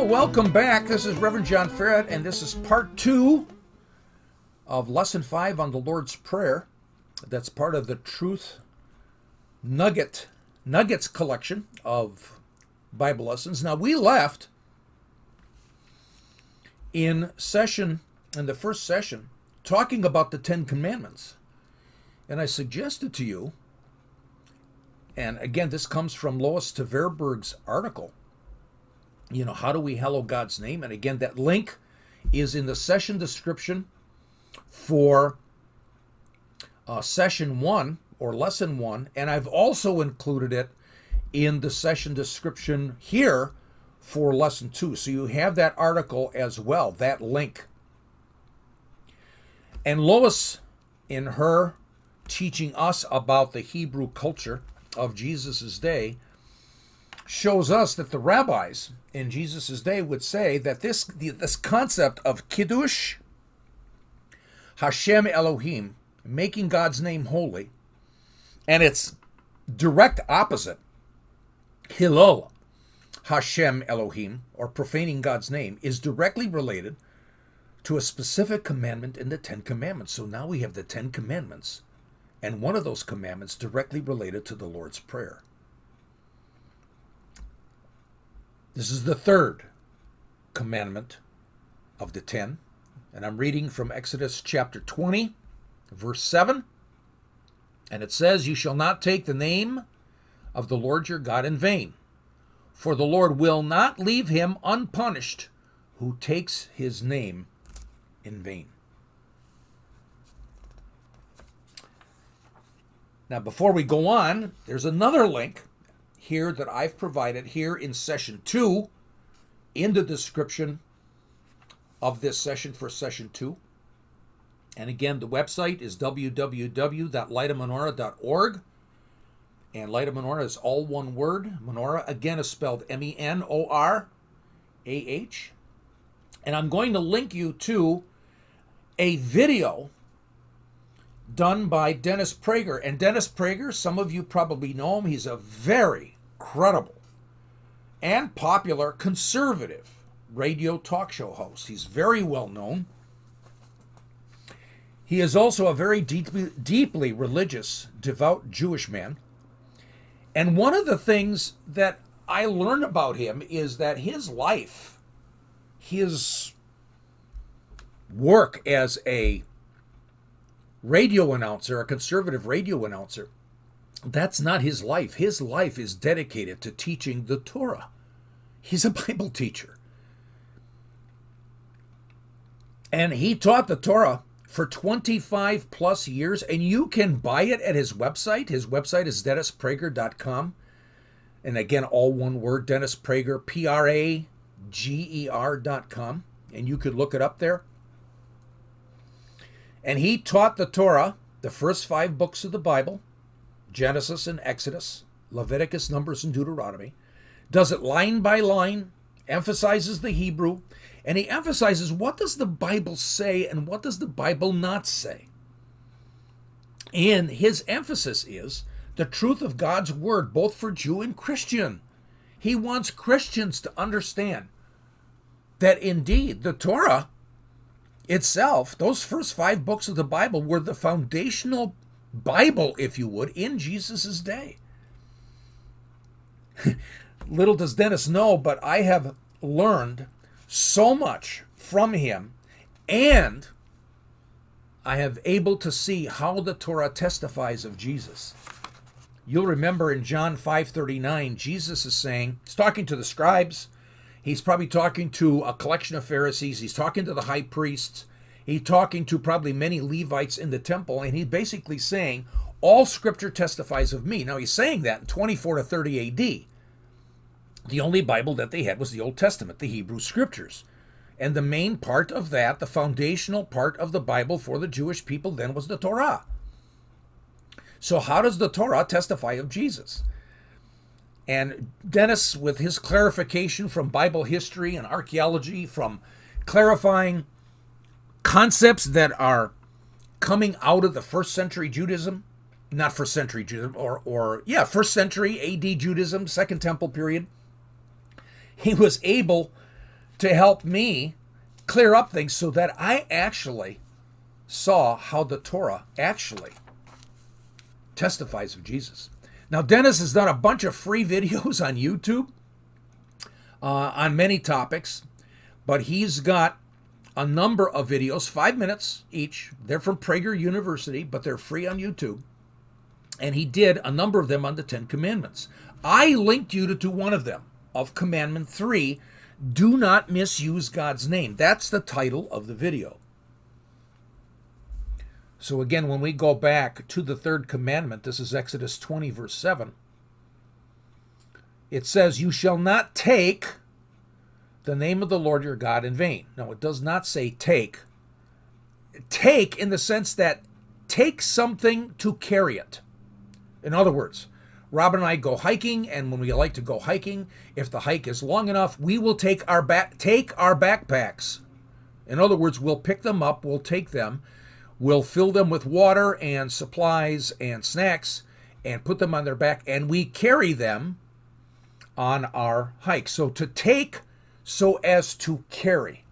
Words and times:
Welcome 0.00 0.50
back. 0.50 0.86
This 0.86 1.04
is 1.04 1.16
Reverend 1.18 1.44
John 1.44 1.68
Ferret, 1.68 2.06
and 2.08 2.24
this 2.24 2.40
is 2.42 2.54
part 2.54 2.96
two 2.96 3.46
of 4.66 4.88
lesson 4.88 5.22
five 5.22 5.60
on 5.60 5.70
the 5.70 5.78
Lord's 5.78 6.16
Prayer. 6.16 6.66
That's 7.28 7.50
part 7.50 7.74
of 7.74 7.86
the 7.86 7.96
Truth 7.96 8.60
Nugget 9.62 10.26
Nuggets 10.64 11.06
collection 11.06 11.66
of 11.84 12.40
Bible 12.94 13.26
lessons. 13.26 13.62
Now, 13.62 13.74
we 13.74 13.94
left 13.94 14.48
in 16.94 17.30
session, 17.36 18.00
in 18.36 18.46
the 18.46 18.54
first 18.54 18.84
session, 18.84 19.28
talking 19.64 20.04
about 20.04 20.30
the 20.30 20.38
Ten 20.38 20.64
Commandments. 20.64 21.36
And 22.26 22.40
I 22.40 22.46
suggested 22.46 23.12
to 23.14 23.24
you, 23.24 23.52
and 25.16 25.38
again, 25.38 25.68
this 25.68 25.86
comes 25.86 26.14
from 26.14 26.38
Lois 26.38 26.72
Tverberg's 26.72 27.54
article 27.66 28.12
you 29.30 29.44
know, 29.44 29.54
how 29.54 29.72
do 29.72 29.80
we 29.80 29.96
hallow 29.96 30.22
God's 30.22 30.60
name? 30.60 30.82
And 30.82 30.92
again, 30.92 31.18
that 31.18 31.38
link 31.38 31.76
is 32.32 32.54
in 32.54 32.66
the 32.66 32.74
session 32.74 33.18
description 33.18 33.86
for 34.68 35.36
uh, 36.88 37.00
session 37.00 37.60
one 37.60 37.98
or 38.18 38.34
lesson 38.34 38.78
one. 38.78 39.08
And 39.14 39.30
I've 39.30 39.46
also 39.46 40.00
included 40.00 40.52
it 40.52 40.70
in 41.32 41.60
the 41.60 41.70
session 41.70 42.14
description 42.14 42.96
here 42.98 43.52
for 44.00 44.34
lesson 44.34 44.70
two. 44.70 44.96
So 44.96 45.10
you 45.10 45.26
have 45.26 45.54
that 45.54 45.74
article 45.76 46.32
as 46.34 46.58
well, 46.58 46.90
that 46.92 47.20
link. 47.20 47.66
And 49.84 50.00
Lois, 50.00 50.58
in 51.08 51.26
her 51.26 51.74
teaching 52.28 52.74
us 52.74 53.04
about 53.10 53.52
the 53.52 53.60
Hebrew 53.60 54.08
culture 54.08 54.62
of 54.96 55.14
Jesus' 55.14 55.78
day, 55.78 56.16
shows 57.30 57.70
us 57.70 57.94
that 57.94 58.10
the 58.10 58.18
rabbis 58.18 58.90
in 59.14 59.30
Jesus' 59.30 59.82
day 59.82 60.02
would 60.02 60.20
say 60.20 60.58
that 60.58 60.80
this 60.80 61.04
this 61.04 61.54
concept 61.54 62.18
of 62.24 62.48
kiddush, 62.48 63.18
Hashem 64.76 65.28
Elohim, 65.28 65.94
making 66.24 66.68
God's 66.68 67.00
name 67.00 67.26
holy, 67.26 67.70
and 68.66 68.82
its 68.82 69.14
direct 69.74 70.18
opposite, 70.28 70.80
Hillel, 71.88 72.50
Hashem 73.22 73.84
Elohim, 73.86 74.42
or 74.54 74.66
profaning 74.66 75.20
God's 75.20 75.52
name, 75.52 75.78
is 75.82 76.00
directly 76.00 76.48
related 76.48 76.96
to 77.84 77.96
a 77.96 78.00
specific 78.00 78.64
commandment 78.64 79.16
in 79.16 79.28
the 79.28 79.38
Ten 79.38 79.62
Commandments. 79.62 80.10
So 80.12 80.26
now 80.26 80.48
we 80.48 80.58
have 80.60 80.74
the 80.74 80.82
Ten 80.82 81.12
Commandments, 81.12 81.82
and 82.42 82.60
one 82.60 82.74
of 82.74 82.82
those 82.82 83.04
commandments 83.04 83.54
directly 83.54 84.00
related 84.00 84.44
to 84.46 84.56
the 84.56 84.66
Lord's 84.66 84.98
Prayer. 84.98 85.44
This 88.74 88.92
is 88.92 89.02
the 89.02 89.16
third 89.16 89.64
commandment 90.54 91.18
of 91.98 92.12
the 92.12 92.20
ten. 92.20 92.58
And 93.12 93.26
I'm 93.26 93.36
reading 93.36 93.68
from 93.68 93.90
Exodus 93.90 94.40
chapter 94.40 94.78
20, 94.78 95.34
verse 95.90 96.22
7. 96.22 96.62
And 97.90 98.02
it 98.04 98.12
says, 98.12 98.46
You 98.46 98.54
shall 98.54 98.76
not 98.76 99.02
take 99.02 99.24
the 99.24 99.34
name 99.34 99.82
of 100.54 100.68
the 100.68 100.76
Lord 100.76 101.08
your 101.08 101.18
God 101.18 101.44
in 101.44 101.58
vain, 101.58 101.94
for 102.72 102.94
the 102.94 103.04
Lord 103.04 103.40
will 103.40 103.64
not 103.64 103.98
leave 103.98 104.28
him 104.28 104.56
unpunished 104.62 105.48
who 105.98 106.16
takes 106.20 106.68
his 106.72 107.02
name 107.02 107.48
in 108.22 108.40
vain. 108.40 108.68
Now, 113.28 113.40
before 113.40 113.72
we 113.72 113.82
go 113.82 114.06
on, 114.06 114.52
there's 114.66 114.84
another 114.84 115.26
link 115.26 115.64
here 116.20 116.52
that 116.52 116.68
I've 116.68 116.96
provided 116.98 117.46
here 117.46 117.74
in 117.74 117.94
session 117.94 118.42
two 118.44 118.90
in 119.74 119.94
the 119.94 120.02
description 120.02 120.78
of 122.02 122.20
this 122.20 122.36
session 122.38 122.74
for 122.74 122.90
session 122.90 123.30
two. 123.32 123.56
And 124.76 124.90
again, 124.90 125.18
the 125.18 125.26
website 125.26 125.80
is 125.80 125.96
www.lightofmenorah.org. 125.96 128.60
And 129.72 129.92
Light 129.92 130.08
of 130.08 130.14
Menorah 130.14 130.44
is 130.44 130.56
all 130.56 130.84
one 130.84 131.14
word. 131.14 131.58
Menorah, 131.64 132.08
again, 132.08 132.38
is 132.38 132.50
spelled 132.50 132.84
M 132.88 133.02
E 133.02 133.16
N 133.18 133.42
O 133.48 133.66
R 133.66 134.08
A 134.84 134.90
H. 134.90 135.52
And 136.44 136.54
I'm 136.54 136.68
going 136.68 136.92
to 136.92 136.98
link 136.98 137.32
you 137.34 137.54
to 137.54 138.04
a 138.98 139.16
video 139.16 139.88
done 141.34 141.66
by 141.66 141.92
Dennis 141.92 142.34
Prager. 142.34 142.80
And 142.82 142.98
Dennis 142.98 143.28
Prager, 143.28 143.72
some 143.72 143.98
of 143.98 144.12
you 144.12 144.22
probably 144.22 144.72
know 144.72 144.98
him, 144.98 145.06
he's 145.06 145.26
a 145.26 145.36
very 145.36 146.16
credible 146.38 146.94
and 148.02 148.34
popular 148.34 148.92
conservative 148.92 149.90
radio 150.32 150.78
talk 150.78 151.12
show 151.12 151.32
host. 151.32 151.68
He's 151.68 151.84
very 151.84 152.22
well 152.22 152.48
known. 152.48 152.86
He 155.04 155.20
is 155.20 155.34
also 155.34 155.66
a 155.66 155.74
very 155.74 156.00
deeply, 156.00 156.50
deeply 156.62 157.12
religious, 157.12 157.88
devout 158.00 158.50
Jewish 158.50 158.88
man. 158.88 159.16
And 160.34 160.56
one 160.56 160.74
of 160.74 160.86
the 160.86 160.98
things 160.98 161.54
that 161.66 161.98
I 162.28 162.46
learned 162.46 162.84
about 162.84 163.16
him 163.16 163.42
is 163.50 163.78
that 163.78 163.98
his 163.98 164.28
life, 164.30 164.98
his 165.80 166.52
work 168.14 168.66
as 168.66 168.98
a 169.04 169.42
radio 170.82 171.32
announcer, 171.34 171.80
a 171.80 171.84
conservative 171.84 172.46
radio 172.46 172.84
announcer, 172.84 173.28
that's 174.04 174.40
not 174.40 174.62
his 174.62 174.82
life. 174.82 175.14
His 175.14 175.40
life 175.40 175.78
is 175.78 175.94
dedicated 175.94 176.60
to 176.62 176.70
teaching 176.70 177.24
the 177.24 177.38
Torah. 177.38 177.88
He's 178.60 178.84
a 178.84 178.90
Bible 179.08 179.30
teacher. 179.30 179.76
And 182.92 183.12
he 183.12 183.34
taught 183.34 183.68
the 183.68 183.76
Torah 183.76 184.22
for 184.42 184.66
25 184.66 185.70
plus 185.70 186.08
years, 186.08 186.42
and 186.42 186.62
you 186.62 186.88
can 186.88 187.16
buy 187.16 187.42
it 187.42 187.60
at 187.60 187.76
his 187.76 187.92
website. 187.92 188.48
His 188.48 188.66
website 188.66 189.06
is 189.06 189.22
DennisPrager.com. 189.22 190.54
And 191.44 191.56
again, 191.56 191.84
all 191.84 192.12
one 192.12 192.40
word, 192.40 192.66
Dennis 192.66 192.96
Prager, 192.96 193.44
P 193.44 193.66
R 193.66 193.88
A 193.88 194.26
G 194.70 195.08
E 195.10 195.28
R.com. 195.28 196.24
And 196.52 196.68
you 196.68 196.76
could 196.76 196.94
look 196.94 197.14
it 197.14 197.22
up 197.22 197.38
there. 197.38 197.62
And 199.82 199.98
he 199.98 200.18
taught 200.18 200.56
the 200.56 200.66
Torah, 200.66 201.16
the 201.40 201.50
first 201.50 201.86
five 201.86 202.18
books 202.18 202.44
of 202.44 202.52
the 202.52 202.58
Bible, 202.58 203.00
Genesis 203.72 204.26
and 204.26 204.40
Exodus, 204.42 205.04
Leviticus, 205.30 205.90
Numbers, 205.90 206.24
and 206.24 206.34
Deuteronomy, 206.34 206.92
does 207.50 207.72
it 207.72 207.82
line 207.82 208.20
by 208.20 208.40
line, 208.40 208.92
emphasizes 209.28 210.00
the 210.00 210.10
Hebrew, 210.10 210.60
and 211.04 211.16
he 211.16 211.28
emphasizes 211.28 211.92
what 211.92 212.16
does 212.16 212.36
the 212.36 212.46
Bible 212.46 212.96
say 212.96 213.46
and 213.46 213.66
what 213.66 213.82
does 213.82 213.98
the 213.98 214.06
Bible 214.06 214.52
not 214.52 214.86
say. 214.86 215.28
And 216.92 217.30
his 217.30 217.64
emphasis 217.68 218.24
is 218.28 218.64
the 218.96 219.04
truth 219.04 219.40
of 219.40 219.56
God's 219.56 219.92
word, 219.92 220.34
both 220.34 220.54
for 220.54 220.70
Jew 220.70 221.00
and 221.00 221.16
Christian. 221.16 221.80
He 222.38 222.54
wants 222.54 222.90
Christians 222.90 223.60
to 223.62 223.72
understand 223.76 224.48
that 225.60 225.78
indeed 225.78 226.42
the 226.42 226.52
Torah 226.52 227.08
itself, 228.10 228.76
those 228.76 229.04
first 229.04 229.34
five 229.34 229.64
books 229.64 229.86
of 229.88 229.94
the 229.94 230.04
Bible, 230.04 230.42
were 230.42 230.60
the 230.60 230.74
foundational 230.74 231.74
Bible, 232.12 232.74
if 232.76 232.98
you 232.98 233.06
would, 233.06 233.30
in 233.30 233.58
Jesus' 233.58 234.20
day. 234.20 234.56
Little 237.30 237.54
does 237.54 237.74
Dennis 237.74 238.08
know, 238.08 238.36
but 238.36 238.62
I 238.64 238.82
have 238.82 239.14
learned 239.40 240.06
so 240.48 240.94
much 240.94 241.44
from 241.54 241.92
him, 241.92 242.32
and 242.88 243.46
I 244.84 244.96
have 244.96 245.20
able 245.24 245.56
to 245.58 245.70
see 245.70 246.06
how 246.06 246.40
the 246.40 246.54
Torah 246.54 246.90
testifies 246.90 247.64
of 247.64 247.76
Jesus. 247.76 248.34
You'll 249.24 249.46
remember 249.46 249.92
in 249.92 250.02
John 250.02 250.36
5:39, 250.36 251.36
Jesus 251.36 251.86
is 251.86 251.94
saying, 251.94 252.40
he's 252.44 252.56
talking 252.56 252.86
to 252.86 252.96
the 252.96 253.04
scribes, 253.04 253.68
he's 254.22 254.40
probably 254.40 254.66
talking 254.66 255.10
to 255.10 255.42
a 255.42 255.54
collection 255.54 255.96
of 255.96 256.04
Pharisees, 256.04 256.60
he's 256.60 256.74
talking 256.74 257.04
to 257.04 257.14
the 257.14 257.22
high 257.22 257.42
priests, 257.42 258.06
He's 258.50 258.62
talking 258.62 259.04
to 259.04 259.18
probably 259.18 259.52
many 259.52 259.80
Levites 259.80 260.36
in 260.36 260.50
the 260.50 260.58
temple, 260.58 261.02
and 261.02 261.16
he's 261.16 261.26
basically 261.26 261.78
saying, 261.78 262.26
All 262.60 262.84
scripture 262.84 263.30
testifies 263.30 263.92
of 263.92 264.04
me. 264.04 264.24
Now, 264.24 264.38
he's 264.38 264.52
saying 264.52 264.82
that 264.82 265.00
in 265.02 265.06
24 265.06 265.58
to 265.58 265.62
30 265.62 266.08
AD. 266.08 266.46
The 267.68 267.80
only 267.80 268.00
Bible 268.00 268.34
that 268.34 268.50
they 268.50 268.64
had 268.64 268.80
was 268.80 268.90
the 268.90 269.00
Old 269.00 269.16
Testament, 269.16 269.60
the 269.60 269.68
Hebrew 269.68 270.00
scriptures. 270.00 270.64
And 271.18 271.34
the 271.34 271.42
main 271.42 271.76
part 271.76 272.10
of 272.10 272.30
that, 272.30 272.58
the 272.58 272.66
foundational 272.66 273.44
part 273.44 273.76
of 273.76 273.92
the 273.92 274.00
Bible 274.00 274.38
for 274.38 274.58
the 274.58 274.66
Jewish 274.66 275.04
people 275.04 275.30
then 275.30 275.54
was 275.54 275.68
the 275.68 275.76
Torah. 275.76 276.24
So, 277.78 278.00
how 278.00 278.20
does 278.20 278.38
the 278.38 278.48
Torah 278.48 278.84
testify 278.84 279.34
of 279.34 279.48
Jesus? 279.48 280.02
And 281.30 281.70
Dennis, 281.88 282.34
with 282.34 282.58
his 282.58 282.80
clarification 282.80 283.68
from 283.68 283.88
Bible 283.88 284.24
history 284.24 284.74
and 284.74 284.84
archaeology, 284.84 285.64
from 285.64 286.00
clarifying 286.44 287.24
concepts 288.24 288.82
that 288.86 289.12
are 289.20 289.52
coming 290.18 290.56
out 290.60 290.84
of 290.84 290.92
the 290.92 291.00
first 291.00 291.32
century 291.32 291.68
Judaism, 291.68 292.24
not 292.72 292.92
first 292.92 293.12
century 293.12 293.44
Judaism, 293.44 293.76
or, 293.76 294.02
or 294.04 294.42
yeah, 294.44 294.64
first 294.64 294.92
century 294.92 295.40
AD 295.40 295.78
Judaism, 295.78 296.26
Second 296.26 296.58
Temple 296.58 296.88
period, 296.88 297.28
he 298.56 298.74
was 298.74 298.98
able 299.04 299.52
to 300.18 300.34
help 300.34 300.64
me 300.64 301.14
clear 301.68 301.94
up 301.94 302.10
things 302.10 302.32
so 302.32 302.50
that 302.50 302.74
I 302.76 303.06
actually 303.08 303.78
saw 304.48 304.96
how 304.96 305.22
the 305.22 305.38
Torah 305.38 305.84
actually 305.96 306.50
testifies 307.94 308.56
of 308.56 308.64
Jesus. 308.64 309.10
Now, 309.50 309.62
Dennis 309.62 309.98
has 309.98 310.12
done 310.12 310.28
a 310.28 310.34
bunch 310.34 310.64
of 310.64 310.76
free 310.76 311.04
videos 311.06 311.64
on 311.64 311.76
YouTube 311.76 312.28
uh, 313.62 313.92
on 313.94 314.16
many 314.16 314.38
topics, 314.38 315.02
but 315.66 315.82
he's 315.82 316.20
got 316.20 316.58
a 317.16 317.26
number 317.26 317.68
of 317.68 317.88
videos, 317.88 318.28
five 318.28 318.56
minutes 318.56 319.04
each. 319.10 319.50
They're 319.64 319.80
from 319.80 319.96
Prager 319.96 320.38
University, 320.38 321.02
but 321.02 321.22
they're 321.22 321.36
free 321.36 321.66
on 321.66 321.78
YouTube. 321.78 322.20
And 323.18 323.34
he 323.34 323.44
did 323.44 323.78
a 323.84 323.90
number 323.90 324.20
of 324.20 324.28
them 324.28 324.46
on 324.46 324.54
the 324.54 324.62
Ten 324.62 324.86
Commandments. 324.86 325.48
I 325.84 326.14
linked 326.14 326.54
you 326.54 326.66
to, 326.66 326.74
to 326.76 326.90
one 326.90 327.12
of 327.12 327.24
them 327.24 327.42
of 327.74 327.94
Commandment 327.94 328.48
3 328.48 329.00
Do 329.52 329.76
not 329.76 330.10
misuse 330.10 330.68
God's 330.68 331.08
name. 331.08 331.36
That's 331.36 331.68
the 331.68 331.80
title 331.80 332.28
of 332.30 332.46
the 332.46 332.54
video. 332.54 332.99
So 335.40 335.62
again, 335.62 335.88
when 335.88 336.02
we 336.02 336.12
go 336.12 336.34
back 336.34 336.86
to 336.88 337.00
the 337.00 337.16
third 337.16 337.48
commandment, 337.48 338.02
this 338.02 338.20
is 338.20 338.34
Exodus 338.34 338.78
20, 338.78 339.08
verse 339.08 339.34
7. 339.34 339.72
It 341.70 341.86
says, 341.86 342.20
You 342.20 342.30
shall 342.30 342.58
not 342.58 342.94
take 342.94 343.54
the 344.64 344.76
name 344.76 345.02
of 345.02 345.08
the 345.08 345.18
Lord 345.18 345.42
your 345.42 345.56
God 345.56 345.82
in 345.82 345.94
vain. 345.94 346.26
No, 346.36 346.52
it 346.52 346.60
does 346.60 346.82
not 346.82 347.06
say 347.06 347.30
take. 347.30 347.80
Take 349.08 349.56
in 349.56 349.70
the 349.70 349.78
sense 349.78 350.12
that 350.14 350.42
take 350.88 351.22
something 351.22 351.94
to 351.96 352.14
carry 352.14 352.58
it. 352.58 352.82
In 353.62 353.72
other 353.72 353.92
words, 353.92 354.26
Robin 354.70 355.00
and 355.00 355.06
I 355.06 355.16
go 355.16 355.36
hiking, 355.36 355.88
and 355.88 356.10
when 356.10 356.20
we 356.20 356.32
like 356.34 356.52
to 356.54 356.60
go 356.60 356.78
hiking, 356.78 357.28
if 357.56 357.70
the 357.70 357.80
hike 357.80 358.06
is 358.06 358.22
long 358.22 358.48
enough, 358.48 358.78
we 358.78 358.98
will 358.98 359.14
take 359.14 359.42
our 359.50 359.62
back 359.62 359.96
take 359.96 360.36
our 360.38 360.54
backpacks. 360.54 361.40
In 362.06 362.18
other 362.18 362.36
words, 362.36 362.60
we'll 362.60 362.76
pick 362.76 363.02
them 363.02 363.22
up, 363.22 363.42
we'll 363.42 363.58
take 363.58 363.90
them, 363.90 364.22
we'll 364.80 365.04
fill 365.04 365.30
them 365.30 365.50
with 365.50 365.66
water 365.66 366.18
and 366.20 366.50
supplies 366.50 367.32
and 367.40 367.64
snacks, 367.64 368.24
and 368.64 368.82
put 368.82 368.98
them 368.98 369.14
on 369.14 369.24
their 369.24 369.36
back, 369.36 369.62
and 369.66 369.88
we 369.88 370.04
carry 370.04 370.52
them 370.52 370.98
on 371.96 372.24
our 372.26 372.74
hike. 372.80 373.08
So 373.08 373.30
to 373.30 373.46
take 373.46 374.00
so 374.42 374.74
as 374.76 375.14
to 375.14 375.44
carry. 375.50 376.04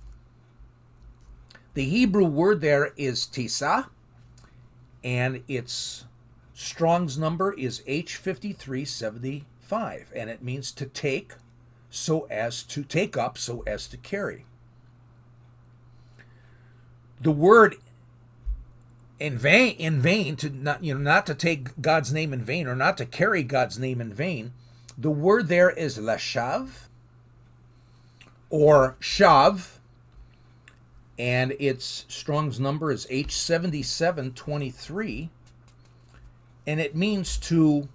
The 1.74 1.84
Hebrew 1.84 2.24
word 2.24 2.60
there 2.60 2.92
is 2.96 3.26
tisa, 3.26 3.88
and 5.02 5.42
its 5.48 6.04
Strong's 6.54 7.16
number 7.16 7.52
is 7.52 7.82
H5375, 7.86 10.06
and 10.14 10.28
it 10.28 10.42
means 10.42 10.72
to 10.72 10.86
take 10.86 11.34
so 11.88 12.26
as 12.30 12.62
to 12.64 12.82
take 12.82 13.16
up, 13.16 13.38
so 13.38 13.62
as 13.66 13.86
to 13.88 13.96
carry. 13.96 14.44
The 17.20 17.30
word 17.30 17.76
in 19.18 19.38
vain, 19.38 19.76
in 19.76 20.00
vain, 20.00 20.36
to 20.36 20.50
not 20.50 20.84
you 20.84 20.94
know 20.94 21.00
not 21.00 21.26
to 21.26 21.34
take 21.34 21.80
God's 21.80 22.12
name 22.12 22.32
in 22.32 22.42
vain 22.42 22.66
or 22.66 22.76
not 22.76 22.96
to 22.98 23.06
carry 23.06 23.42
God's 23.42 23.78
name 23.78 24.00
in 24.00 24.12
vain. 24.12 24.52
The 24.96 25.10
word 25.10 25.48
there 25.48 25.70
is 25.70 25.98
lashav 25.98 26.88
or 28.50 28.96
shav, 29.00 29.78
and 31.18 31.54
its 31.58 32.04
Strong's 32.08 32.60
number 32.60 32.90
is 32.90 33.06
H7723 33.06 35.28
and 36.68 36.80
it 36.80 36.94
means 36.94 37.38
to 37.38 37.88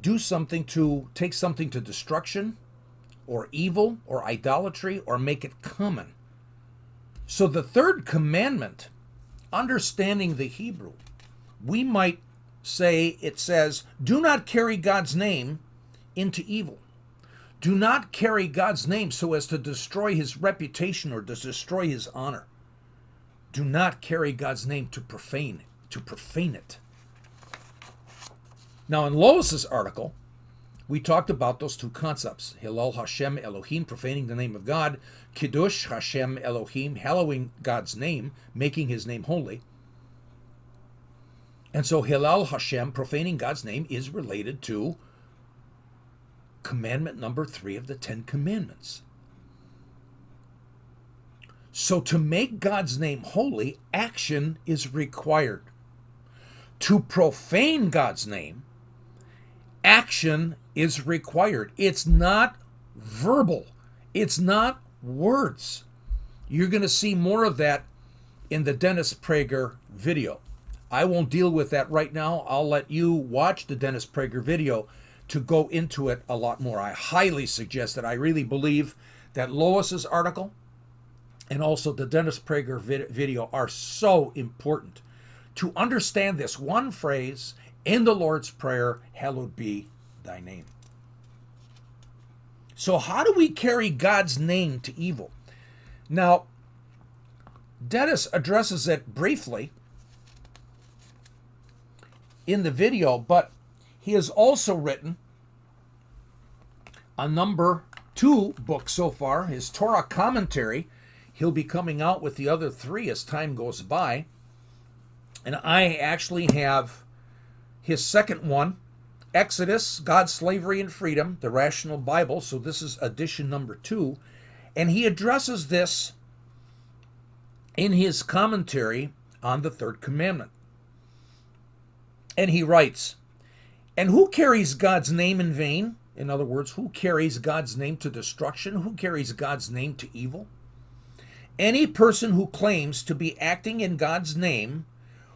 do 0.00 0.18
something 0.18 0.64
to 0.64 1.08
take 1.14 1.32
something 1.32 1.70
to 1.70 1.80
destruction 1.80 2.56
or 3.28 3.48
evil 3.52 3.98
or 4.06 4.24
idolatry 4.24 5.00
or 5.06 5.18
make 5.18 5.44
it 5.44 5.62
common. 5.62 6.14
So 7.28 7.46
the 7.46 7.62
third 7.62 8.04
commandment, 8.04 8.88
understanding 9.54 10.36
the 10.36 10.48
Hebrew, 10.48 10.92
we 11.64 11.84
might 11.84 12.18
say 12.62 13.16
it 13.20 13.38
says, 13.38 13.84
Do 14.02 14.20
not 14.20 14.46
carry 14.46 14.76
God's 14.76 15.14
name 15.14 15.60
into 16.16 16.44
evil. 16.46 16.78
Do 17.60 17.74
not 17.74 18.12
carry 18.12 18.46
God's 18.46 18.86
name 18.86 19.10
so 19.10 19.32
as 19.32 19.46
to 19.46 19.56
destroy 19.56 20.14
his 20.14 20.36
reputation 20.36 21.12
or 21.12 21.22
to 21.22 21.34
destroy 21.34 21.88
his 21.88 22.08
honor. 22.08 22.44
Do 23.52 23.64
not 23.64 24.00
carry 24.02 24.32
God's 24.32 24.66
name 24.66 24.88
to 24.88 25.00
profane, 25.00 25.62
to 25.90 26.00
profane 26.00 26.54
it. 26.54 26.78
Now, 28.88 29.06
in 29.06 29.14
Lois's 29.14 29.64
article, 29.64 30.12
we 30.86 31.00
talked 31.00 31.30
about 31.30 31.60
those 31.60 31.76
two 31.76 31.90
concepts 31.90 32.56
Hilal 32.60 32.92
Hashem 32.92 33.38
Elohim, 33.38 33.84
profaning 33.84 34.26
the 34.26 34.34
name 34.34 34.54
of 34.54 34.64
God, 34.66 35.00
Kiddush 35.34 35.86
Hashem 35.86 36.38
Elohim, 36.38 36.96
hallowing 36.96 37.52
God's 37.62 37.96
name, 37.96 38.32
making 38.54 38.88
his 38.88 39.06
name 39.06 39.22
holy. 39.24 39.62
And 41.72 41.86
so 41.86 42.02
Hilal 42.02 42.46
Hashem, 42.46 42.92
profaning 42.92 43.36
God's 43.36 43.64
name, 43.64 43.86
is 43.88 44.10
related 44.10 44.62
to 44.62 44.96
commandment 46.62 47.18
number 47.18 47.44
three 47.44 47.76
of 47.76 47.86
the 47.86 47.96
Ten 47.96 48.22
Commandments. 48.22 49.02
So 51.72 52.00
to 52.02 52.18
make 52.18 52.60
God's 52.60 52.98
name 52.98 53.22
holy, 53.22 53.78
action 53.92 54.58
is 54.66 54.94
required. 54.94 55.64
To 56.80 57.00
profane 57.00 57.90
God's 57.90 58.26
name, 58.26 58.62
action 59.82 60.54
is 60.74 61.06
required. 61.06 61.72
It's 61.76 62.06
not 62.06 62.56
verbal, 62.96 63.66
it's 64.12 64.38
not 64.38 64.80
words. 65.02 65.84
You're 66.48 66.68
going 66.68 66.82
to 66.82 66.88
see 66.88 67.14
more 67.14 67.44
of 67.44 67.56
that 67.56 67.84
in 68.50 68.64
the 68.64 68.72
Dennis 68.72 69.14
Prager 69.14 69.76
video. 69.90 70.40
I 70.90 71.04
won't 71.04 71.30
deal 71.30 71.50
with 71.50 71.70
that 71.70 71.90
right 71.90 72.12
now. 72.12 72.44
I'll 72.46 72.68
let 72.68 72.90
you 72.90 73.12
watch 73.12 73.66
the 73.66 73.74
Dennis 73.74 74.06
Prager 74.06 74.42
video 74.42 74.86
to 75.28 75.40
go 75.40 75.68
into 75.68 76.08
it 76.08 76.22
a 76.28 76.36
lot 76.36 76.60
more. 76.60 76.80
I 76.80 76.92
highly 76.92 77.46
suggest 77.46 77.96
that. 77.96 78.04
I 78.04 78.12
really 78.12 78.44
believe 78.44 78.94
that 79.32 79.50
Lois's 79.50 80.06
article 80.06 80.52
and 81.50 81.62
also 81.62 81.92
the 81.92 82.06
Dennis 82.06 82.38
Prager 82.38 82.80
video 82.80 83.48
are 83.52 83.68
so 83.68 84.32
important 84.34 85.02
to 85.56 85.72
understand 85.76 86.38
this 86.38 86.58
one 86.58 86.90
phrase 86.90 87.54
in 87.84 88.04
the 88.04 88.14
Lord's 88.14 88.50
Prayer, 88.50 89.00
hallowed 89.12 89.56
be 89.56 89.88
thy 90.24 90.40
name. 90.40 90.64
So, 92.74 92.98
how 92.98 93.22
do 93.22 93.32
we 93.36 93.50
carry 93.50 93.88
God's 93.88 94.38
name 94.38 94.80
to 94.80 94.98
evil? 94.98 95.30
Now, 96.08 96.44
Dennis 97.86 98.28
addresses 98.32 98.88
it 98.88 99.14
briefly 99.14 99.70
in 102.46 102.62
the 102.62 102.70
video, 102.70 103.18
but 103.18 103.50
he 104.00 104.12
has 104.12 104.28
also 104.28 104.74
written 104.74 105.16
a 107.18 107.28
number 107.28 107.84
two 108.14 108.54
book 108.58 108.88
so 108.88 109.10
far, 109.10 109.46
his 109.46 109.70
Torah 109.70 110.02
commentary. 110.02 110.88
He'll 111.32 111.50
be 111.50 111.64
coming 111.64 112.00
out 112.00 112.22
with 112.22 112.36
the 112.36 112.48
other 112.48 112.70
three 112.70 113.10
as 113.10 113.24
time 113.24 113.54
goes 113.54 113.82
by. 113.82 114.26
And 115.44 115.56
I 115.56 115.94
actually 115.94 116.46
have 116.54 117.02
his 117.82 118.04
second 118.04 118.48
one, 118.48 118.76
Exodus, 119.34 119.98
God's 119.98 120.32
Slavery 120.32 120.80
and 120.80 120.92
Freedom, 120.92 121.38
the 121.40 121.50
Rational 121.50 121.98
Bible. 121.98 122.40
So 122.40 122.58
this 122.58 122.80
is 122.80 122.96
edition 123.02 123.50
number 123.50 123.74
two. 123.74 124.16
And 124.76 124.90
he 124.90 125.06
addresses 125.06 125.68
this 125.68 126.12
in 127.76 127.92
his 127.92 128.22
commentary 128.22 129.12
on 129.42 129.62
the 129.62 129.70
third 129.70 130.00
commandment. 130.00 130.50
And 132.36 132.50
he 132.50 132.62
writes, 132.62 133.16
And 133.96 134.08
who 134.08 134.28
carries 134.28 134.74
God's 134.74 135.10
name 135.10 135.40
in 135.40 135.52
vain? 135.52 135.96
In 136.16 136.30
other 136.30 136.44
words, 136.44 136.72
who 136.72 136.90
carries 136.90 137.38
God's 137.38 137.76
name 137.76 137.96
to 137.98 138.10
destruction? 138.10 138.82
Who 138.82 138.94
carries 138.94 139.32
God's 139.32 139.68
name 139.68 139.94
to 139.96 140.08
evil? 140.12 140.46
Any 141.58 141.86
person 141.86 142.32
who 142.32 142.46
claims 142.48 143.02
to 143.02 143.14
be 143.14 143.38
acting 143.40 143.80
in 143.80 143.96
God's 143.96 144.36
name 144.36 144.86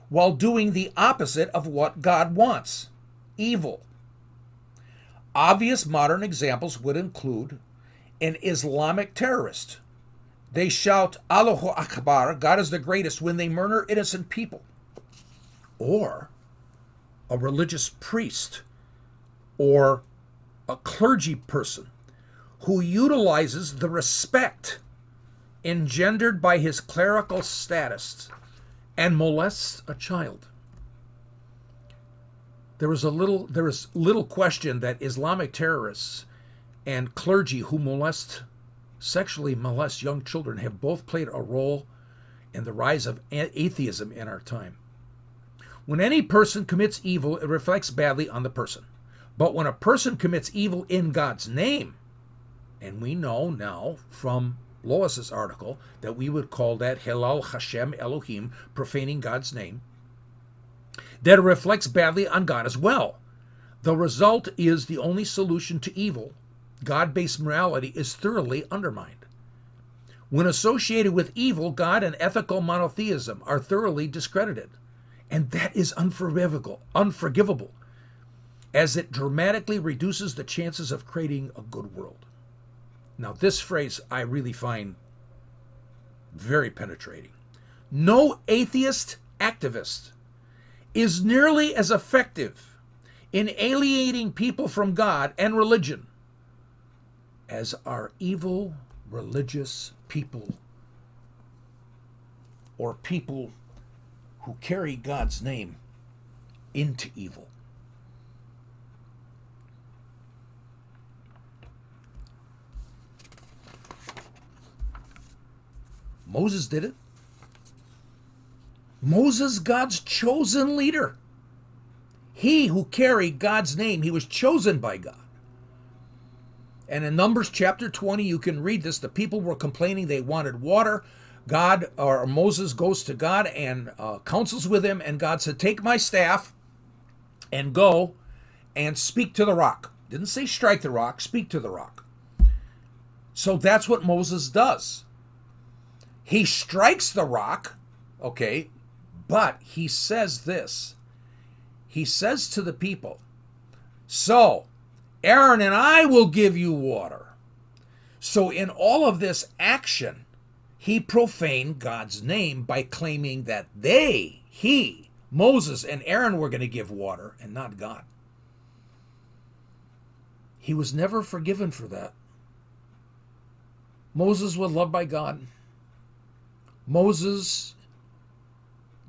while 0.09 0.33
doing 0.33 0.73
the 0.73 0.93
opposite 0.97 1.49
of 1.51 1.67
what 1.67 2.01
God 2.01 2.35
wants 2.35 2.89
evil. 3.39 3.81
Obvious 5.35 5.87
modern 5.87 6.23
examples 6.23 6.81
would 6.81 6.97
include 6.97 7.59
an 8.21 8.37
Islamic 8.43 9.15
terrorist. 9.15 9.79
They 10.53 10.69
shout 10.69 11.17
Allahu 11.31 11.69
Akbar, 11.69 12.35
God 12.35 12.59
is 12.59 12.71
the 12.71 12.79
greatest, 12.79 13.23
when 13.23 13.37
they 13.37 13.49
murder 13.49 13.87
innocent 13.89 14.29
people. 14.29 14.63
Or 15.79 16.29
a 17.31 17.39
religious 17.39 17.91
priest 18.01 18.63
or 19.59 20.03
a 20.69 20.77
clergy 20.77 21.35
person 21.35 21.89
who 22.63 22.81
utilizes 22.81 23.77
the 23.77 23.89
respect 23.89 24.81
engendered 25.65 26.41
by 26.41 26.59
his 26.59 26.81
clerical 26.81 27.43
status 27.43 28.31
and 28.97 29.17
molests 29.17 29.83
a 29.87 29.95
child. 29.95 30.48
There 32.79 32.93
is 32.93 33.05
a 33.05 33.11
little 33.11 33.47
there 33.47 33.69
is 33.69 33.89
little 33.95 34.25
question 34.25 34.81
that 34.81 35.03
Islamic 35.03 35.53
terrorists 35.53 36.27
and 36.87 37.15
clergy 37.15 37.61
who 37.61 37.79
molest 37.79 38.43
sexually 38.99 39.55
molest 39.55 40.03
young 40.03 40.23
children 40.23 40.59
have 40.59 40.81
both 40.81 41.07
played 41.07 41.29
a 41.29 41.43
role 41.43 41.87
in 42.55 42.65
the 42.65 42.73
rise 42.73 43.07
of 43.07 43.21
atheism 43.31 44.13
in 44.13 44.29
our 44.29 44.41
time. 44.41 44.77
When 45.87 46.01
any 46.01 46.23
person 46.23 46.65
commits 46.65 47.01
evil, 47.03 47.37
it 47.39 47.49
reflects 47.49 47.91
badly 47.91 48.29
on 48.29 48.43
the 48.43 48.51
person. 48.51 48.85
But 49.37 49.55
when 49.55 49.67
a 49.67 49.73
person 49.73 50.17
commits 50.17 50.51
evil 50.53 50.85
in 50.89 51.13
God's 51.13 51.49
name, 51.49 51.95
and 52.81 53.01
we 53.01 53.15
know 53.15 53.51
now 53.51 53.97
from 54.09 54.59
Lois's 54.85 55.33
article 55.33 55.79
that 56.01 56.17
we 56.17 56.29
would 56.29 56.51
call 56.51 56.77
that 56.77 56.99
Hilal 56.99 57.43
Hashem 57.43 57.95
Elohim, 57.99 58.53
profaning 58.75 59.21
God's 59.21 59.55
name, 59.55 59.83
that 61.23 61.41
reflects 61.41 61.87
badly 61.87 62.27
on 62.27 62.45
God 62.45 62.67
as 62.67 62.77
well. 62.77 63.19
The 63.83 63.97
result 63.97 64.49
is 64.57 64.87
the 64.87 64.99
only 64.99 65.25
solution 65.25 65.81
to 65.81 65.97
evil. 65.99 66.33
God 66.85 67.15
based 67.15 67.41
morality 67.41 67.93
is 67.95 68.15
thoroughly 68.15 68.65
undermined. 68.71 69.27
When 70.31 70.47
associated 70.47 71.13
with 71.13 71.33
evil, 71.35 71.71
God 71.71 72.03
and 72.03 72.15
ethical 72.21 72.61
monotheism 72.61 73.43
are 73.47 73.59
thoroughly 73.59 74.07
discredited. 74.07 74.71
And 75.31 75.51
that 75.51 75.75
is 75.75 75.93
unforgivable, 75.93 76.81
unforgivable, 76.95 77.73
as 78.73 78.97
it 78.97 79.13
dramatically 79.13 79.79
reduces 79.79 80.35
the 80.35 80.45
chances 80.45 80.93
of 80.93 81.07
creating 81.07 81.51
a 81.57 81.63
good 81.63 81.95
world. 81.95 82.27
Now, 83.17 83.33
this 83.33 83.61
phrase 83.61 84.01
I 84.11 84.21
really 84.21 84.53
find 84.53 84.97
very 86.35 86.71
penetrating. 86.71 87.33
No 87.91 88.41
atheist 88.49 89.17
activist 89.41 90.13
is 90.99 91.25
nearly 91.25 91.77
as 91.77 91.93
effective 91.93 92.77
in 93.33 93.49
alienating 93.57 94.33
people 94.33 94.67
from 94.67 94.95
God 94.95 95.33
and 95.39 95.57
religion 95.57 96.09
as 97.49 97.73
are 97.87 98.11
evil 98.19 98.75
religious 99.09 99.93
people 100.09 100.57
or 102.79 102.95
people 102.95 103.53
who 104.41 104.57
carry 104.61 104.97
God's 104.97 105.41
name 105.41 105.77
into 106.75 107.11
evil. 107.15 107.47
Moses 116.27 116.67
did 116.67 116.83
it. 116.83 116.95
Moses, 119.01 119.59
God's 119.59 120.01
chosen 120.01 120.77
leader. 120.77 121.17
He 122.33 122.69
who 122.69 122.85
carried 122.87 123.39
God's 123.39 123.77
name, 123.77 124.03
he 124.03 124.11
was 124.11 124.25
chosen 124.25 124.79
by 124.79 124.97
God. 124.97 125.19
And 126.89 127.05
in 127.05 127.17
Numbers 127.17 127.51
chapter 127.51 127.91
20, 127.91 128.23
you 128.23 128.39
can 128.39 128.63
read 128.63 128.83
this. 128.83 128.99
The 128.99 129.09
people 129.09 129.41
were 129.41 129.55
complaining 129.55 130.07
they 130.07 130.21
wanted 130.21 130.63
water. 130.63 131.05
God 131.47 131.87
or 131.97 132.27
Moses 132.27 132.73
goes 132.73 133.03
to 133.05 133.15
God 133.15 133.47
and 133.49 133.93
uh, 133.99 134.19
counsels 134.21 134.69
with 134.69 134.85
him, 134.85 135.03
and 135.05 135.19
God 135.19 135.43
said, 135.43 135.59
Take 135.59 135.83
my 135.83 135.97
staff 135.97 136.53
and 137.53 137.75
go 137.75 138.15
and 138.77 138.97
speak 138.97 139.35
to 139.35 139.45
the 139.45 139.55
rock. 139.55 139.93
Didn't 140.11 140.27
say 140.27 140.47
strike 140.47 140.83
the 140.83 140.91
rock, 140.91 141.21
speak 141.21 141.49
to 141.51 141.61
the 141.61 141.71
rock. 141.71 142.05
So 143.35 143.57
that's 143.57 143.89
what 143.89 144.05
Moses 144.05 144.49
does. 144.49 145.05
He 146.25 146.45
strikes 146.45 147.11
the 147.11 147.25
rock, 147.25 147.77
okay, 148.23 148.69
but 149.29 149.61
he 149.63 149.87
says 149.87 150.41
this. 150.41 150.97
He 151.87 152.05
says 152.05 152.49
to 152.51 152.63
the 152.63 152.73
people, 152.73 153.21
So 154.07 154.65
Aaron 155.23 155.61
and 155.61 155.75
I 155.75 156.07
will 156.07 156.27
give 156.27 156.57
you 156.57 156.73
water. 156.73 157.27
So, 158.21 158.51
in 158.51 158.69
all 158.69 159.07
of 159.07 159.21
this 159.21 159.47
action, 159.61 160.25
he 160.77 160.99
profaned 160.99 161.79
God's 161.79 162.23
name 162.23 162.63
by 162.63 162.83
claiming 162.83 163.45
that 163.45 163.67
they, 163.77 164.41
he, 164.49 165.09
Moses, 165.31 165.85
and 165.85 166.03
Aaron 166.05 166.39
were 166.39 166.49
going 166.49 166.61
to 166.61 166.69
give 166.69 166.91
water 166.91 167.35
and 167.41 167.55
not 167.55 167.77
God. 167.77 168.03
He 170.59 170.75
was 170.75 170.93
never 170.93 171.23
forgiven 171.23 171.71
for 171.71 171.87
that. 171.89 172.13
Moses 174.15 174.57
was 174.57 174.73
loved 174.73 174.93
by 174.93 175.05
God. 175.05 175.47
Moses 176.87 177.75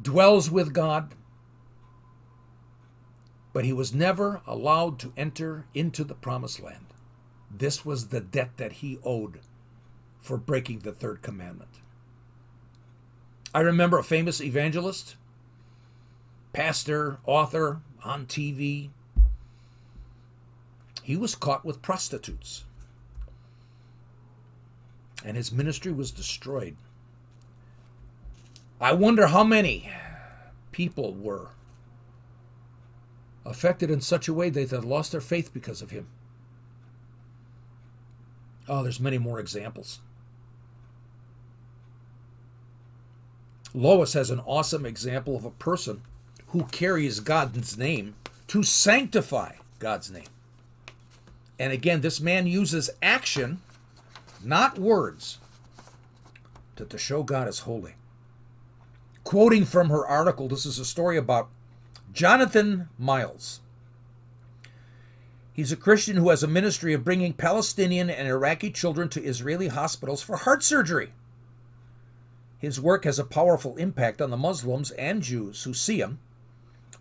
dwells 0.01 0.49
with 0.49 0.73
God, 0.73 1.13
but 3.51 3.65
he 3.65 3.73
was 3.73 3.93
never 3.93 4.41
allowed 4.47 4.99
to 4.99 5.13
enter 5.17 5.65
into 5.73 6.03
the 6.03 6.13
promised 6.13 6.61
land. 6.61 6.85
This 7.51 7.83
was 7.83 8.07
the 8.07 8.21
debt 8.21 8.57
that 8.57 8.73
he 8.73 8.99
owed 9.03 9.39
for 10.21 10.37
breaking 10.37 10.79
the 10.79 10.91
third 10.91 11.21
commandment. 11.21 11.81
I 13.53 13.61
remember 13.61 13.97
a 13.97 14.03
famous 14.03 14.41
evangelist, 14.41 15.15
pastor, 16.53 17.17
author 17.25 17.81
on 18.03 18.27
TV. 18.27 18.89
He 21.01 21.17
was 21.17 21.33
caught 21.33 21.65
with 21.65 21.81
prostitutes, 21.81 22.65
and 25.25 25.35
his 25.35 25.51
ministry 25.51 25.91
was 25.91 26.11
destroyed. 26.11 26.77
I 28.79 28.93
wonder 28.93 29.27
how 29.27 29.43
many 29.43 29.91
people 30.71 31.13
were 31.13 31.49
affected 33.45 33.89
in 33.89 33.99
such 33.99 34.27
a 34.27 34.33
way 34.33 34.49
that 34.49 34.69
they 34.69 34.77
lost 34.77 35.11
their 35.11 35.21
faith 35.21 35.53
because 35.53 35.81
of 35.81 35.91
him. 35.91 36.07
Oh, 38.67 38.83
there's 38.83 38.99
many 38.99 39.17
more 39.17 39.39
examples. 39.39 39.99
Lois 43.73 44.13
has 44.13 44.29
an 44.29 44.39
awesome 44.45 44.85
example 44.85 45.35
of 45.35 45.45
a 45.45 45.51
person 45.51 46.01
who 46.47 46.63
carries 46.65 47.19
God's 47.19 47.77
name 47.77 48.15
to 48.47 48.63
sanctify 48.63 49.53
God's 49.79 50.09
name. 50.09 50.27
And 51.59 51.73
again, 51.73 52.01
this 52.01 52.19
man 52.19 52.47
uses 52.47 52.89
action, 53.01 53.61
not 54.43 54.79
words, 54.79 55.39
to, 56.77 56.85
to 56.85 56.97
show 56.97 57.23
God 57.23 57.47
is 57.47 57.59
holy. 57.59 57.95
Quoting 59.29 59.65
from 59.65 59.91
her 59.91 60.07
article, 60.07 60.47
this 60.47 60.65
is 60.65 60.79
a 60.79 60.83
story 60.83 61.15
about 61.15 61.49
Jonathan 62.11 62.89
Miles. 62.97 63.59
He's 65.53 65.71
a 65.71 65.77
Christian 65.77 66.17
who 66.17 66.29
has 66.29 66.41
a 66.41 66.47
ministry 66.47 66.95
of 66.95 67.03
bringing 67.03 67.33
Palestinian 67.33 68.09
and 68.09 68.27
Iraqi 68.27 68.71
children 68.71 69.07
to 69.09 69.23
Israeli 69.23 69.67
hospitals 69.67 70.23
for 70.23 70.37
heart 70.37 70.63
surgery. 70.63 71.13
His 72.57 72.81
work 72.81 73.03
has 73.03 73.19
a 73.19 73.23
powerful 73.23 73.75
impact 73.75 74.19
on 74.19 74.31
the 74.31 74.35
Muslims 74.35 74.89
and 74.89 75.21
Jews 75.21 75.61
who 75.61 75.75
see 75.75 75.99
him, 75.99 76.17